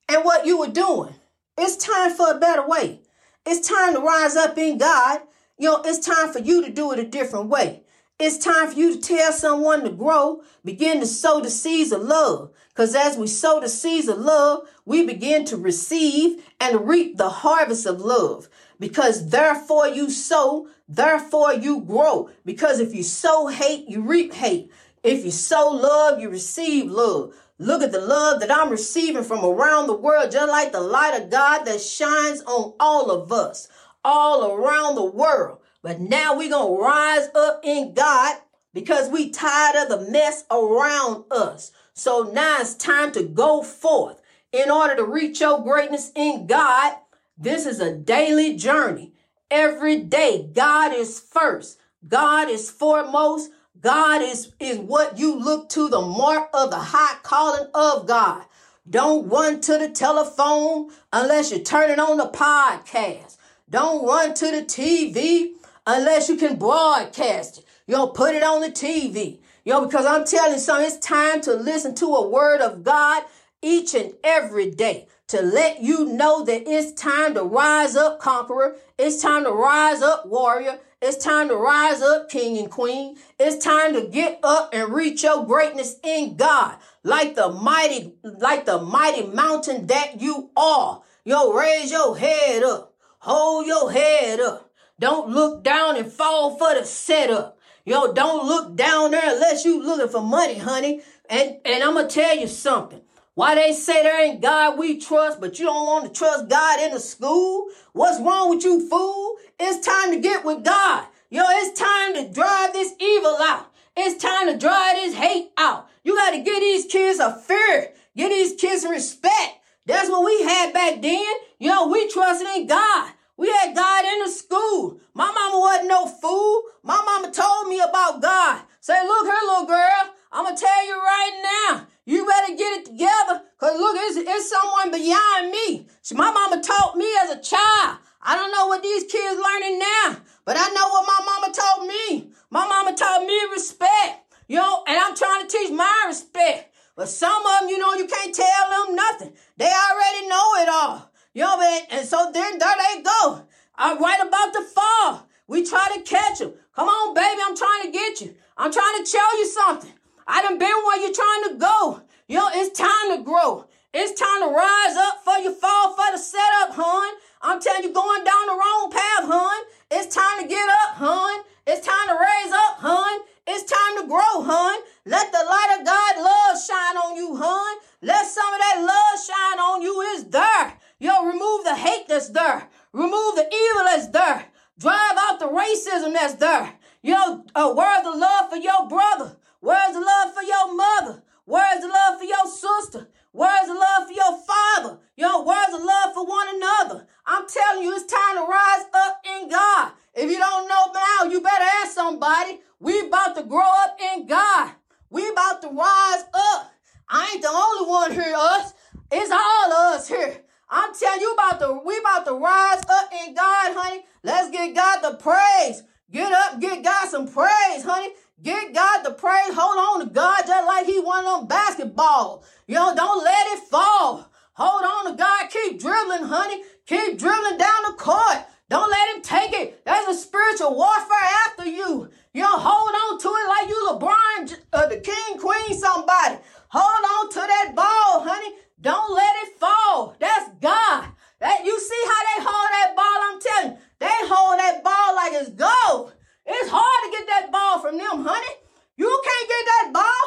and 0.08 0.24
what 0.24 0.46
you 0.46 0.58
were 0.58 0.68
doing. 0.68 1.14
It's 1.58 1.76
time 1.76 2.12
for 2.12 2.30
a 2.30 2.38
better 2.38 2.66
way. 2.66 3.00
It's 3.44 3.68
time 3.68 3.94
to 3.94 4.00
rise 4.00 4.36
up 4.36 4.56
in 4.56 4.78
God. 4.78 5.20
You 5.58 5.70
know, 5.70 5.82
it's 5.84 6.04
time 6.04 6.32
for 6.32 6.38
you 6.38 6.64
to 6.64 6.72
do 6.72 6.92
it 6.92 6.98
a 6.98 7.04
different 7.04 7.48
way. 7.48 7.82
It's 8.18 8.38
time 8.38 8.68
for 8.68 8.78
you 8.78 8.94
to 8.96 9.00
tell 9.00 9.32
someone 9.32 9.82
to 9.84 9.90
grow, 9.90 10.42
begin 10.64 11.00
to 11.00 11.06
sow 11.06 11.40
the 11.40 11.50
seeds 11.50 11.92
of 11.92 12.02
love. 12.02 12.52
Because 12.80 12.94
as 12.94 13.18
we 13.18 13.26
sow 13.26 13.60
the 13.60 13.68
seeds 13.68 14.08
of 14.08 14.16
love, 14.16 14.66
we 14.86 15.04
begin 15.04 15.44
to 15.44 15.58
receive 15.58 16.42
and 16.58 16.88
reap 16.88 17.18
the 17.18 17.28
harvest 17.28 17.84
of 17.84 18.00
love. 18.00 18.48
Because 18.78 19.28
therefore 19.28 19.86
you 19.86 20.08
sow, 20.08 20.66
therefore 20.88 21.52
you 21.52 21.82
grow. 21.82 22.30
Because 22.42 22.80
if 22.80 22.94
you 22.94 23.02
sow 23.02 23.48
hate, 23.48 23.86
you 23.86 24.00
reap 24.00 24.32
hate. 24.32 24.72
If 25.02 25.26
you 25.26 25.30
sow 25.30 25.68
love, 25.68 26.20
you 26.20 26.30
receive 26.30 26.90
love. 26.90 27.34
Look 27.58 27.82
at 27.82 27.92
the 27.92 28.00
love 28.00 28.40
that 28.40 28.50
I'm 28.50 28.70
receiving 28.70 29.24
from 29.24 29.44
around 29.44 29.86
the 29.86 29.92
world, 29.92 30.30
just 30.30 30.48
like 30.48 30.72
the 30.72 30.80
light 30.80 31.20
of 31.20 31.28
God 31.28 31.64
that 31.66 31.82
shines 31.82 32.40
on 32.44 32.72
all 32.80 33.10
of 33.10 33.30
us, 33.30 33.68
all 34.06 34.54
around 34.54 34.94
the 34.94 35.04
world. 35.04 35.58
But 35.82 36.00
now 36.00 36.34
we're 36.34 36.48
going 36.48 36.78
to 36.78 36.82
rise 36.82 37.28
up 37.34 37.60
in 37.62 37.92
God 37.92 38.38
because 38.72 39.10
we 39.10 39.28
tired 39.28 39.76
of 39.76 39.90
the 39.90 40.10
mess 40.10 40.44
around 40.50 41.24
us. 41.30 41.72
So 41.94 42.30
now 42.32 42.58
it's 42.60 42.74
time 42.74 43.12
to 43.12 43.22
go 43.22 43.62
forth 43.62 44.20
in 44.52 44.70
order 44.70 44.96
to 44.96 45.04
reach 45.04 45.40
your 45.40 45.62
greatness 45.62 46.12
in 46.14 46.46
God. 46.46 46.94
This 47.36 47.66
is 47.66 47.80
a 47.80 47.94
daily 47.94 48.56
journey. 48.56 49.12
Every 49.50 50.00
day, 50.00 50.48
God 50.52 50.94
is 50.94 51.18
first. 51.20 51.78
God 52.06 52.48
is 52.48 52.70
foremost. 52.70 53.50
God 53.80 54.22
is, 54.22 54.52
is 54.60 54.78
what 54.78 55.18
you 55.18 55.38
look 55.38 55.68
to 55.70 55.88
the 55.88 56.00
mark 56.00 56.50
of 56.52 56.70
the 56.70 56.78
high 56.78 57.16
calling 57.22 57.68
of 57.74 58.06
God. 58.06 58.44
Don't 58.88 59.28
run 59.28 59.60
to 59.62 59.78
the 59.78 59.88
telephone 59.88 60.90
unless 61.12 61.50
you're 61.50 61.60
turning 61.60 61.98
on 61.98 62.16
the 62.16 62.28
podcast. 62.28 63.36
Don't 63.68 64.04
run 64.04 64.34
to 64.34 64.50
the 64.50 64.62
TV 64.62 65.52
unless 65.86 66.28
you 66.28 66.36
can 66.36 66.56
broadcast 66.56 67.58
it. 67.58 67.64
You 67.86 67.96
know, 67.96 68.08
put 68.08 68.34
it 68.34 68.42
on 68.42 68.60
the 68.60 68.70
TV. 68.70 69.38
Know, 69.70 69.86
because 69.86 70.04
I'm 70.04 70.24
telling 70.24 70.54
you 70.54 70.58
something, 70.58 70.84
it's 70.84 70.98
time 70.98 71.40
to 71.42 71.54
listen 71.54 71.94
to 71.94 72.06
a 72.06 72.28
word 72.28 72.60
of 72.60 72.82
God 72.82 73.22
each 73.62 73.94
and 73.94 74.14
every 74.24 74.68
day 74.68 75.06
to 75.28 75.42
let 75.42 75.80
you 75.80 76.06
know 76.06 76.44
that 76.44 76.64
it's 76.66 76.90
time 77.00 77.34
to 77.34 77.44
rise 77.44 77.94
up, 77.94 78.18
conqueror. 78.18 78.74
It's 78.98 79.22
time 79.22 79.44
to 79.44 79.52
rise 79.52 80.02
up, 80.02 80.26
warrior. 80.26 80.80
It's 81.00 81.22
time 81.22 81.46
to 81.50 81.54
rise 81.54 82.02
up, 82.02 82.28
king 82.28 82.58
and 82.58 82.68
queen. 82.68 83.16
It's 83.38 83.64
time 83.64 83.94
to 83.94 84.08
get 84.08 84.40
up 84.42 84.70
and 84.72 84.92
reach 84.92 85.22
your 85.22 85.46
greatness 85.46 86.00
in 86.02 86.34
God, 86.34 86.76
like 87.04 87.36
the 87.36 87.50
mighty, 87.50 88.14
like 88.24 88.66
the 88.66 88.80
mighty 88.80 89.28
mountain 89.28 89.86
that 89.86 90.20
you 90.20 90.50
are. 90.56 91.00
Yo, 91.22 91.52
raise 91.52 91.92
your 91.92 92.18
head 92.18 92.64
up. 92.64 92.96
Hold 93.20 93.68
your 93.68 93.92
head 93.92 94.40
up. 94.40 94.68
Don't 94.98 95.30
look 95.30 95.62
down 95.62 95.96
and 95.96 96.10
fall 96.10 96.58
for 96.58 96.74
the 96.74 96.84
setup. 96.84 97.56
Yo, 97.84 98.12
don't 98.12 98.46
look 98.46 98.76
down 98.76 99.10
there 99.10 99.34
unless 99.34 99.64
you 99.64 99.82
looking 99.82 100.08
for 100.08 100.20
money, 100.20 100.58
honey. 100.58 101.02
And 101.28 101.56
and 101.64 101.82
I'm 101.82 101.94
gonna 101.94 102.08
tell 102.08 102.36
you 102.36 102.46
something. 102.46 103.00
Why 103.34 103.54
they 103.54 103.72
say 103.72 104.02
there 104.02 104.22
ain't 104.22 104.42
God 104.42 104.78
we 104.78 104.98
trust, 104.98 105.40
but 105.40 105.58
you 105.58 105.66
don't 105.66 105.86
want 105.86 106.04
to 106.04 106.18
trust 106.18 106.48
God 106.48 106.80
in 106.80 106.92
the 106.92 107.00
school? 107.00 107.68
What's 107.92 108.20
wrong 108.20 108.50
with 108.50 108.64
you, 108.64 108.86
fool? 108.88 109.36
It's 109.58 109.86
time 109.86 110.10
to 110.10 110.20
get 110.20 110.44
with 110.44 110.64
God. 110.64 111.06
Yo, 111.30 111.42
it's 111.46 111.78
time 111.78 112.14
to 112.14 112.32
drive 112.34 112.72
this 112.72 112.92
evil 113.00 113.36
out. 113.40 113.72
It's 113.96 114.22
time 114.22 114.48
to 114.48 114.58
drive 114.58 114.96
this 114.96 115.14
hate 115.14 115.52
out. 115.56 115.88
You 116.02 116.16
got 116.16 116.32
to 116.32 116.40
give 116.42 116.60
these 116.60 116.86
kids 116.86 117.18
a 117.18 117.32
fear. 117.32 117.92
Give 118.16 118.30
these 118.30 118.60
kids 118.60 118.84
respect. 118.84 119.60
That's 119.86 120.10
what 120.10 120.24
we 120.24 120.42
had 120.42 120.72
back 120.72 121.00
then. 121.00 121.32
Yo, 121.58 121.88
we 121.88 122.08
trusted 122.08 122.48
in 122.56 122.66
God. 122.66 123.12
We 123.40 123.48
had 123.48 123.74
God 123.74 124.04
in 124.04 124.18
the 124.22 124.28
school. 124.28 125.00
My 125.14 125.32
mama 125.32 125.58
wasn't 125.60 125.88
no 125.88 126.06
fool. 126.06 126.64
My 126.82 127.00
mama 127.02 127.32
told 127.32 127.68
me 127.68 127.80
about 127.80 128.20
God. 128.20 128.60
Say, 128.82 128.92
look 129.02 129.24
here, 129.24 129.34
little 129.46 129.64
girl. 129.64 130.12
I'm 130.30 130.44
going 130.44 130.54
to 130.54 130.60
tell 130.60 130.86
you 130.86 130.92
right 130.92 131.40
now. 131.64 131.86
You 132.04 132.26
better 132.26 132.54
get 132.54 132.80
it 132.80 132.84
together. 132.84 133.40
Because 133.58 133.80
look, 133.80 133.96
it's, 133.98 134.18
it's 134.18 134.50
someone 134.50 134.90
beyond 134.90 135.52
me. 135.52 135.86
See, 136.02 136.16
my 136.16 136.30
mama 136.30 136.62
taught 136.62 136.98
me 136.98 137.08
as 137.22 137.30
a 137.30 137.40
child. 137.40 138.00
I 138.20 138.36
don't 138.36 138.52
know 138.52 138.66
what 138.66 138.82
these 138.82 139.04
kids 139.04 139.40
learning 139.40 139.78
now. 139.78 140.18
But 140.44 140.58
I 140.58 140.68
know 140.74 140.88
what 140.90 141.06
my 141.08 141.24
mama 141.24 141.54
taught 141.54 141.86
me. 141.86 142.32
My 142.50 142.68
mama 142.68 142.94
taught 142.94 143.24
me 143.24 143.40
respect. 143.52 144.34
You 144.48 144.56
know, 144.56 144.84
and 144.86 144.98
I'm 144.98 145.16
trying 145.16 145.46
to 145.46 145.48
teach 145.48 145.70
my 145.70 146.04
respect. 146.08 146.74
But 146.94 147.08
some 147.08 147.46
of 147.46 147.60
them, 147.60 147.70
you 147.70 147.78
know, 147.78 147.94
you 147.94 148.06
can't 148.06 148.34
tell 148.34 148.84
them 148.84 148.96
nothing. 148.96 149.32
They 149.56 149.64
already 149.64 150.28
know 150.28 150.54
it 150.60 150.68
all. 150.68 151.10
You 151.32 151.42
know, 151.44 151.58
man. 151.58 151.82
And 151.90 152.06
so 152.06 152.30
then 152.32 152.58
there 152.58 152.74
they 152.76 153.02
go. 153.02 153.46
I'm 153.76 154.02
right 154.02 154.20
about 154.26 154.52
to 154.54 154.62
fall. 154.62 155.26
We 155.46 155.64
try 155.64 155.88
to 155.94 156.02
catch 156.02 156.38
them. 156.38 156.54
Come 156.74 156.88
on, 156.88 157.14
baby. 157.14 157.40
I'm 157.44 157.56
trying 157.56 157.82
to 157.86 157.90
get 157.90 158.20
you. 158.20 158.34
I'm 158.56 158.72
trying 158.72 159.04
to 159.04 159.10
tell 159.10 159.38
you 159.38 159.46
something. 159.46 159.92
I 160.26 160.42
done 160.42 160.58
been 160.58 160.68
where 160.68 161.00
you're 161.00 161.14
trying 161.14 161.50
to 161.50 161.54
go. 161.58 162.02
You 162.28 162.36
know, 162.36 162.50
it's 162.52 162.78
time 162.78 163.16
to 163.16 163.22
grow. 163.22 163.66
It's 163.92 164.18
time 164.20 164.42
to 164.42 164.54
rise 164.54 164.96
up 164.96 165.24
for 165.24 165.38
your 165.38 165.52
fall 165.52 165.94
for 165.94 166.06
the 166.12 166.18
setup, 166.18 166.74
hon. 166.78 167.18
I'm 167.42 167.60
telling 167.60 167.82
you, 167.82 167.92
going 167.92 168.22
down 168.22 168.46
the 168.46 168.54
wrong 168.54 168.90
path, 168.92 169.26
hon. 169.26 169.64
It's 169.90 170.14
time 170.14 170.42
to 170.42 170.46
get 170.46 170.68
up, 170.68 170.94
hon. 170.94 171.42
It's 171.66 171.84
time 171.84 172.06
to 172.06 172.14
raise 172.14 172.52
up, 172.52 172.78
hon. 172.78 173.22
It's 173.48 173.66
time 173.66 174.02
to 174.02 174.06
grow, 174.06 174.46
hon. 174.46 174.78
Let 175.06 175.32
the 175.32 175.42
light 175.42 175.76
of 175.80 175.84
God 175.84 176.22
love 176.22 176.54
shine 176.62 176.96
on 177.02 177.16
you, 177.16 177.34
hon. 177.34 177.78
Let 178.02 178.26
some 178.26 178.54
of 178.54 178.60
that 178.60 178.78
love 178.78 179.18
shine 179.26 179.58
on 179.58 179.82
you. 179.82 180.00
It's 180.14 180.24
there. 180.30 180.79
Yo, 181.02 181.24
remove 181.24 181.64
the 181.64 181.74
hate 181.74 182.06
that's 182.08 182.28
there. 182.28 182.68
Remove 182.92 183.34
the 183.34 183.46
evil 183.46 183.84
that's 183.86 184.08
there. 184.08 184.44
Drive 184.78 185.16
out 185.18 185.40
the 185.40 185.46
racism 185.46 186.12
that's 186.12 186.34
there. 186.34 186.74
Yo, 187.02 187.42
uh, 187.54 187.72
where's 187.72 188.04
the 188.04 188.10
love 188.10 188.50
for 188.50 188.56
your 188.56 188.86
brother? 188.86 189.34
Where's 189.60 189.94
the 189.94 190.00
love 190.00 190.34
for 190.34 190.42
your 190.42 190.76
mother? 190.76 191.22
Where's 191.46 191.80
the 191.80 191.88
love 191.88 192.18
for 192.18 192.26
your 192.26 192.46
sister? 192.46 193.08
Where's 193.32 193.66
the 193.66 193.74
love 193.74 194.08
for 194.08 194.12
your 194.12 194.38
father? 194.42 194.98
Yo, 195.16 195.42
where's 195.42 195.70
the 195.70 195.82
love 195.82 196.12
for 196.12 196.26
one 196.26 196.54
another? 196.54 197.06
I'm 197.24 197.46
telling 197.48 197.82
you, 197.82 197.94
it's 197.94 198.04
time 198.04 198.36
to 198.36 198.42
rise 198.42 198.84
up 198.92 199.24
in 199.24 199.48
God. 199.48 199.92
If 200.14 200.30
you 200.30 200.36
don't 200.38 200.68
know 200.68 200.92
now, 200.92 201.30
you 201.30 201.40
better 201.40 201.64
ask 201.82 201.92
somebody. 201.92 202.60
We 202.78 203.06
about 203.06 203.36
to 203.36 203.44
grow 203.44 203.70
up 203.84 203.98
in 204.14 204.26
God. 204.26 204.72
We 205.08 205.26
about 205.30 205.62
to 205.62 205.68
rise 205.68 206.24
up. 206.34 206.72
I 207.08 207.30
ain't 207.32 207.42
the 207.42 207.48
only 207.48 207.88
one 207.88 208.12
here, 208.12 208.34
us. 208.36 208.74
It's 209.10 209.30
all 209.30 209.72
of 209.72 209.94
us 209.94 210.08
here. 210.08 210.44
I'm 210.70 210.94
telling 210.94 211.20
you 211.20 211.32
about 211.32 211.58
the 211.58 211.80
we 211.84 211.98
about 211.98 212.24
to 212.26 212.34
rise 212.34 212.82
up 212.88 213.10
in 213.26 213.34
God, 213.34 213.74
honey. 213.76 214.02
Let's 214.22 214.50
get 214.50 214.74
God 214.74 215.00
the 215.02 215.16
praise. 215.16 215.82
Get 216.12 216.32
up, 216.32 216.60
get 216.60 216.84
God 216.84 217.08
some 217.08 217.26
praise, 217.26 217.82
honey. 217.84 218.10
Get 218.42 218.72
God 218.72 219.02
the 219.02 219.12
praise. 219.12 219.52
Hold 219.54 220.02
on 220.02 220.08
to 220.08 220.14
God 220.14 220.44
just 220.46 220.66
like 220.66 220.86
he 220.86 221.00
won 221.00 221.24
on 221.24 221.46
basketball. 221.48 222.44
You 222.66 222.76
know, 222.76 222.94
don't 222.94 223.24
let 223.24 223.46
it 223.58 223.64
fall. 223.64 224.30
Hold 224.54 224.82
on 224.82 225.10
to 225.10 225.16
God. 225.16 225.50
Keep 225.50 225.80
dribbling, 225.80 226.24
honey. 226.24 226.62
Keep 226.86 227.18
dribbling 227.18 227.58
down 227.58 227.82
the 227.88 227.94
court. 227.98 228.38
Don't 228.68 228.90
let 228.90 229.16
him 229.16 229.22
take 229.22 229.52
it. 229.52 229.84
There's 229.84 230.06
a 230.06 230.14
spiritual 230.14 230.76
warfare 230.76 231.28
after 231.48 231.66
you. 231.66 232.08
You 232.32 232.42
know, 232.42 232.56
hold 232.56 232.94
on 232.94 233.18
to 233.18 233.28
it 233.28 233.48
like 233.48 233.68
you 233.68 233.88
LeBron, 233.90 234.56
uh, 234.72 234.86
the 234.86 235.00
king, 235.00 235.38
queen, 235.38 235.76
somebody. 235.78 236.36
Hold 236.68 237.04
on 237.04 237.30
to 237.30 237.40
that 237.40 237.72
ball, 237.74 238.24
honey. 238.24 238.54
Don't 238.80 239.14
let 239.14 239.34
it 239.44 239.58
fall. 239.58 240.16
That's 240.18 240.48
God. 240.60 241.12
That 241.40 241.64
you 241.64 241.78
see 241.78 242.02
how 242.08 242.20
they 242.24 242.38
hold 242.48 242.70
that 242.72 242.96
ball? 242.96 243.18
I'm 243.28 243.40
telling 243.40 243.72
you, 243.72 243.78
they 244.00 244.18
hold 244.24 244.56
that 244.58 244.80
ball 244.84 245.14
like 245.16 245.32
it's 245.36 245.52
gold. 245.52 246.12
It's 246.46 246.70
hard 246.72 247.00
to 247.04 247.10
get 247.12 247.26
that 247.28 247.52
ball 247.52 247.80
from 247.80 247.98
them, 247.98 248.24
honey. 248.24 248.54
You 248.96 249.08
can't 249.08 249.48
get 249.48 249.64
that 249.68 249.86
ball. 249.92 250.24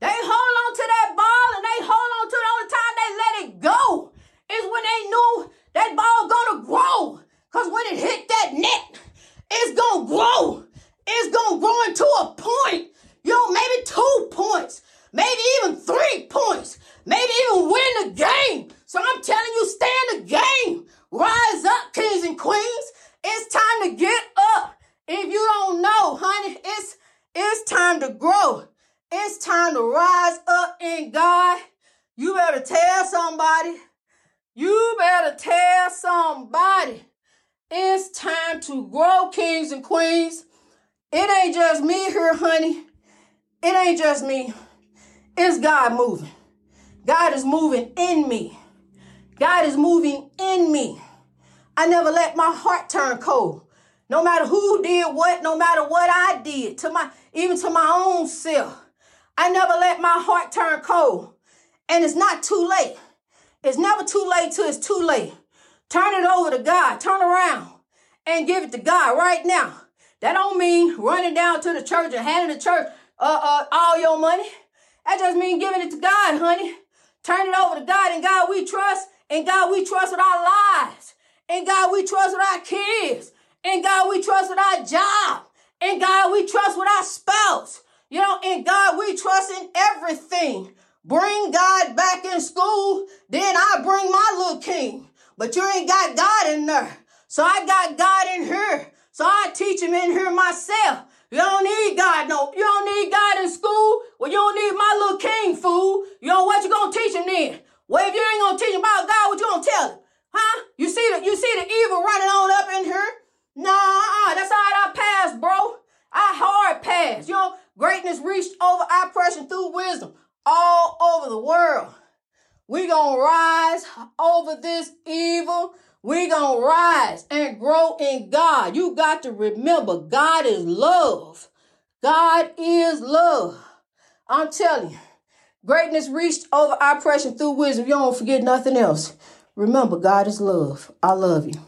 They 0.00 0.12
hold 0.12 0.54
on 0.60 0.72
to 0.76 0.84
that 0.92 1.08
ball 1.16 1.48
and 1.56 1.64
they 1.64 1.80
hold 1.88 2.10
on 2.20 2.26
to 2.28 2.36
it 2.36 2.48
all 2.48 2.60
the 2.64 2.72
time 2.76 2.92
they 2.96 3.10
let 3.16 3.34
it 3.40 3.50
go. 3.64 4.12
Is 4.52 4.64
when 4.68 4.84
they 4.84 5.00
knew 5.08 5.50
that 5.72 5.96
ball 5.96 6.28
gonna 6.28 6.64
grow. 6.64 7.20
Cause 7.50 7.72
when 7.72 7.96
it 7.96 7.98
hit 7.98 8.28
that 8.28 8.52
net, 8.52 9.00
it's 9.50 9.72
gonna 9.72 10.06
grow. 10.06 10.64
It's 11.06 11.34
gonna 11.34 11.60
grow 11.60 11.82
into 11.88 12.04
a 12.04 12.34
point. 12.36 12.92
You 13.24 13.32
know, 13.32 13.50
maybe 13.50 13.84
two 13.86 14.28
points, 14.30 14.82
maybe 15.12 15.40
even 15.58 15.76
three 15.76 16.26
points, 16.28 16.78
maybe 17.06 17.32
even 17.52 17.70
win 17.70 17.92
the 18.04 18.10
game. 18.10 18.68
So 18.84 19.00
I'm 19.00 19.22
telling 19.22 19.52
you, 19.54 19.66
stay 19.66 19.92
in 20.12 20.20
the 20.20 20.26
game. 20.26 20.86
Rise 21.10 21.64
up, 21.64 21.94
kings 21.94 22.24
and 22.24 22.38
queens. 22.38 22.92
It's 23.24 23.54
time 23.54 23.90
to 23.90 23.96
get 23.96 24.22
up. 24.56 24.78
If 25.08 25.32
you 25.32 25.50
don't 25.54 25.80
know, 25.82 26.16
honey, 26.20 26.58
it's 26.64 26.96
it's 27.34 27.70
time 27.70 28.00
to 28.00 28.10
grow. 28.10 28.66
It's 29.12 29.38
time 29.38 29.74
to 29.74 29.82
rise 29.82 30.38
up 30.48 30.78
in 30.80 31.10
God. 31.10 31.60
You 32.16 32.34
better 32.34 32.60
tell 32.60 33.04
somebody. 33.04 33.76
You 34.54 34.96
better 34.98 35.36
tell 35.36 35.90
somebody. 35.90 37.04
It's 37.70 38.10
time 38.18 38.60
to 38.62 38.88
grow, 38.88 39.28
kings 39.28 39.70
and 39.70 39.84
queens. 39.84 40.44
It 41.12 41.44
ain't 41.44 41.54
just 41.54 41.82
me 41.82 42.10
here, 42.10 42.34
honey. 42.34 42.84
It 43.62 43.74
ain't 43.74 43.98
just 43.98 44.24
me. 44.24 44.52
It's 45.36 45.60
God 45.60 45.92
moving. 45.92 46.30
God 47.06 47.34
is 47.34 47.44
moving 47.44 47.92
in 47.96 48.28
me. 48.28 48.58
God 49.38 49.64
is 49.66 49.76
moving 49.76 50.30
in 50.40 50.72
me. 50.72 51.00
I 51.76 51.86
never 51.86 52.10
let 52.10 52.36
my 52.36 52.52
heart 52.52 52.90
turn 52.90 53.18
cold. 53.18 53.62
No 54.08 54.24
matter 54.24 54.46
who 54.46 54.82
did 54.82 55.14
what, 55.14 55.42
no 55.42 55.56
matter 55.56 55.82
what 55.82 56.10
I 56.10 56.40
did, 56.42 56.78
to 56.78 56.90
my 56.90 57.10
even 57.32 57.58
to 57.60 57.70
my 57.70 57.92
own 57.94 58.26
self. 58.26 58.84
I 59.38 59.50
never 59.50 59.74
let 59.74 60.00
my 60.00 60.18
heart 60.18 60.50
turn 60.50 60.80
cold. 60.80 61.34
And 61.88 62.04
it's 62.04 62.14
not 62.16 62.42
too 62.42 62.68
late. 62.68 62.96
It's 63.62 63.78
never 63.78 64.02
too 64.02 64.26
late 64.28 64.52
till 64.52 64.68
it's 64.68 64.84
too 64.84 65.00
late. 65.00 65.32
Turn 65.88 66.14
it 66.14 66.28
over 66.28 66.56
to 66.56 66.62
God. 66.62 66.98
Turn 66.98 67.20
around 67.20 67.68
and 68.26 68.46
give 68.46 68.64
it 68.64 68.72
to 68.72 68.78
God 68.78 69.16
right 69.16 69.44
now. 69.44 69.82
That 70.20 70.32
don't 70.32 70.58
mean 70.58 70.96
running 70.98 71.34
down 71.34 71.60
to 71.60 71.72
the 71.72 71.82
church 71.82 72.14
and 72.14 72.26
handing 72.26 72.56
the 72.56 72.62
church 72.62 72.88
uh, 73.18 73.40
uh, 73.42 73.64
all 73.70 74.00
your 74.00 74.18
money. 74.18 74.48
That 75.04 75.18
just 75.18 75.36
means 75.36 75.62
giving 75.62 75.82
it 75.82 75.90
to 75.92 76.00
God, 76.00 76.38
honey. 76.38 76.74
Turn 77.26 77.48
it 77.48 77.54
over 77.58 77.80
to 77.80 77.84
God 77.84 78.12
and 78.12 78.22
God 78.22 78.48
we 78.48 78.64
trust. 78.64 79.08
And 79.28 79.44
God 79.44 79.72
we 79.72 79.84
trust 79.84 80.12
with 80.12 80.20
our 80.20 80.44
lives. 80.44 81.14
And 81.48 81.66
God 81.66 81.90
we 81.90 82.06
trust 82.06 82.36
with 82.36 82.46
our 82.46 82.60
kids. 82.60 83.32
And 83.64 83.82
God 83.82 84.08
we 84.08 84.22
trust 84.22 84.48
with 84.48 84.60
our 84.60 84.84
job. 84.84 85.46
And 85.80 86.00
God 86.00 86.30
we 86.30 86.46
trust 86.46 86.78
with 86.78 86.88
our 86.88 87.02
spouse. 87.02 87.82
You 88.10 88.20
know, 88.20 88.38
in 88.44 88.62
God 88.62 88.96
we 88.96 89.16
trust 89.16 89.50
in 89.50 89.68
everything. 89.74 90.70
Bring 91.04 91.50
God 91.50 91.96
back 91.96 92.24
in 92.24 92.40
school, 92.40 93.06
then 93.28 93.56
I 93.56 93.80
bring 93.82 94.10
my 94.10 94.34
little 94.38 94.58
king. 94.62 95.08
But 95.36 95.54
you 95.54 95.68
ain't 95.68 95.88
got 95.88 96.16
God 96.16 96.52
in 96.52 96.66
there. 96.66 96.96
So 97.28 97.44
I 97.44 97.66
got 97.66 97.98
God 97.98 98.26
in 98.36 98.44
here. 98.44 98.92
So 99.12 99.24
I 99.24 99.50
teach 99.54 99.82
him 99.82 99.94
in 99.94 100.12
here 100.12 100.30
myself. 100.30 101.06
You 101.30 101.38
don't 101.38 101.64
need 101.64 101.96
God, 101.96 102.28
no. 102.28 102.52
You 102.56 102.62
don't 102.62 102.86
need 102.86 103.10
God 103.10 103.42
in 103.42 103.50
school. 103.50 104.02
Well, 104.18 104.30
you 104.30 104.36
don't 104.36 104.54
need 104.54 104.78
my 104.78 104.96
little 105.00 105.18
king, 105.18 105.56
fool. 105.56 106.04
You 106.20 106.28
know 106.28 106.44
what 106.44 106.62
you 106.62 106.70
gonna 106.70 106.92
teach 106.92 107.14
him 107.14 107.26
then? 107.26 107.60
Well, 107.88 108.08
if 108.08 108.14
you 108.14 108.20
ain't 108.20 108.40
gonna 108.40 108.58
teach 108.58 108.74
him 108.74 108.80
about 108.80 109.08
God, 109.08 109.28
what 109.28 109.40
you 109.40 109.46
gonna 109.46 109.64
tell 109.64 109.90
him? 109.90 109.98
Huh? 110.32 110.64
You 110.76 110.88
see 110.88 111.08
the 111.14 111.24
you 111.24 111.36
see 111.36 111.54
the 111.58 111.66
evil 111.66 112.02
running 112.02 112.28
on 112.28 112.50
up 112.50 112.78
in 112.78 112.84
here? 112.84 113.10
Nah, 113.56 113.70
uh-uh. 113.70 114.34
that's 114.34 114.50
all 114.50 114.56
right. 114.56 114.86
I 114.86 114.92
passed, 114.94 115.40
bro. 115.40 115.76
I 116.12 116.34
hard 116.36 116.82
pass. 116.82 117.28
You 117.28 117.34
know, 117.34 117.54
greatness 117.76 118.20
reached 118.24 118.54
over 118.62 118.84
oppression 119.04 119.48
through 119.48 119.72
wisdom 119.72 120.14
all 120.46 120.96
over 121.00 121.28
the 121.28 121.38
world. 121.38 121.92
We 122.68 122.86
gonna 122.86 123.20
rise 123.20 123.84
over 124.18 124.56
this 124.60 124.92
evil. 125.06 125.74
We 126.02 126.28
gonna 126.28 126.60
rise 126.60 127.26
and 127.30 127.58
grow 127.58 127.96
in 127.98 128.30
God. 128.30 128.76
You 128.76 128.94
got 128.94 129.24
to 129.24 129.32
remember, 129.86 130.08
God 130.08 130.46
is 130.46 130.64
love. 130.64 131.48
God 132.02 132.50
is 132.58 133.00
love. 133.00 133.58
I'm 134.28 134.50
telling 134.50 134.90
you, 134.90 134.98
greatness 135.64 136.08
reached 136.08 136.46
over 136.52 136.76
oppression 136.80 137.36
through 137.38 137.52
wisdom. 137.52 137.86
You 137.86 137.92
don't 137.92 138.16
forget 138.16 138.42
nothing 138.42 138.76
else. 138.76 139.14
Remember, 139.54 139.96
God 139.98 140.26
is 140.26 140.40
love. 140.40 140.92
I 141.02 141.12
love 141.12 141.46
you. 141.46 141.60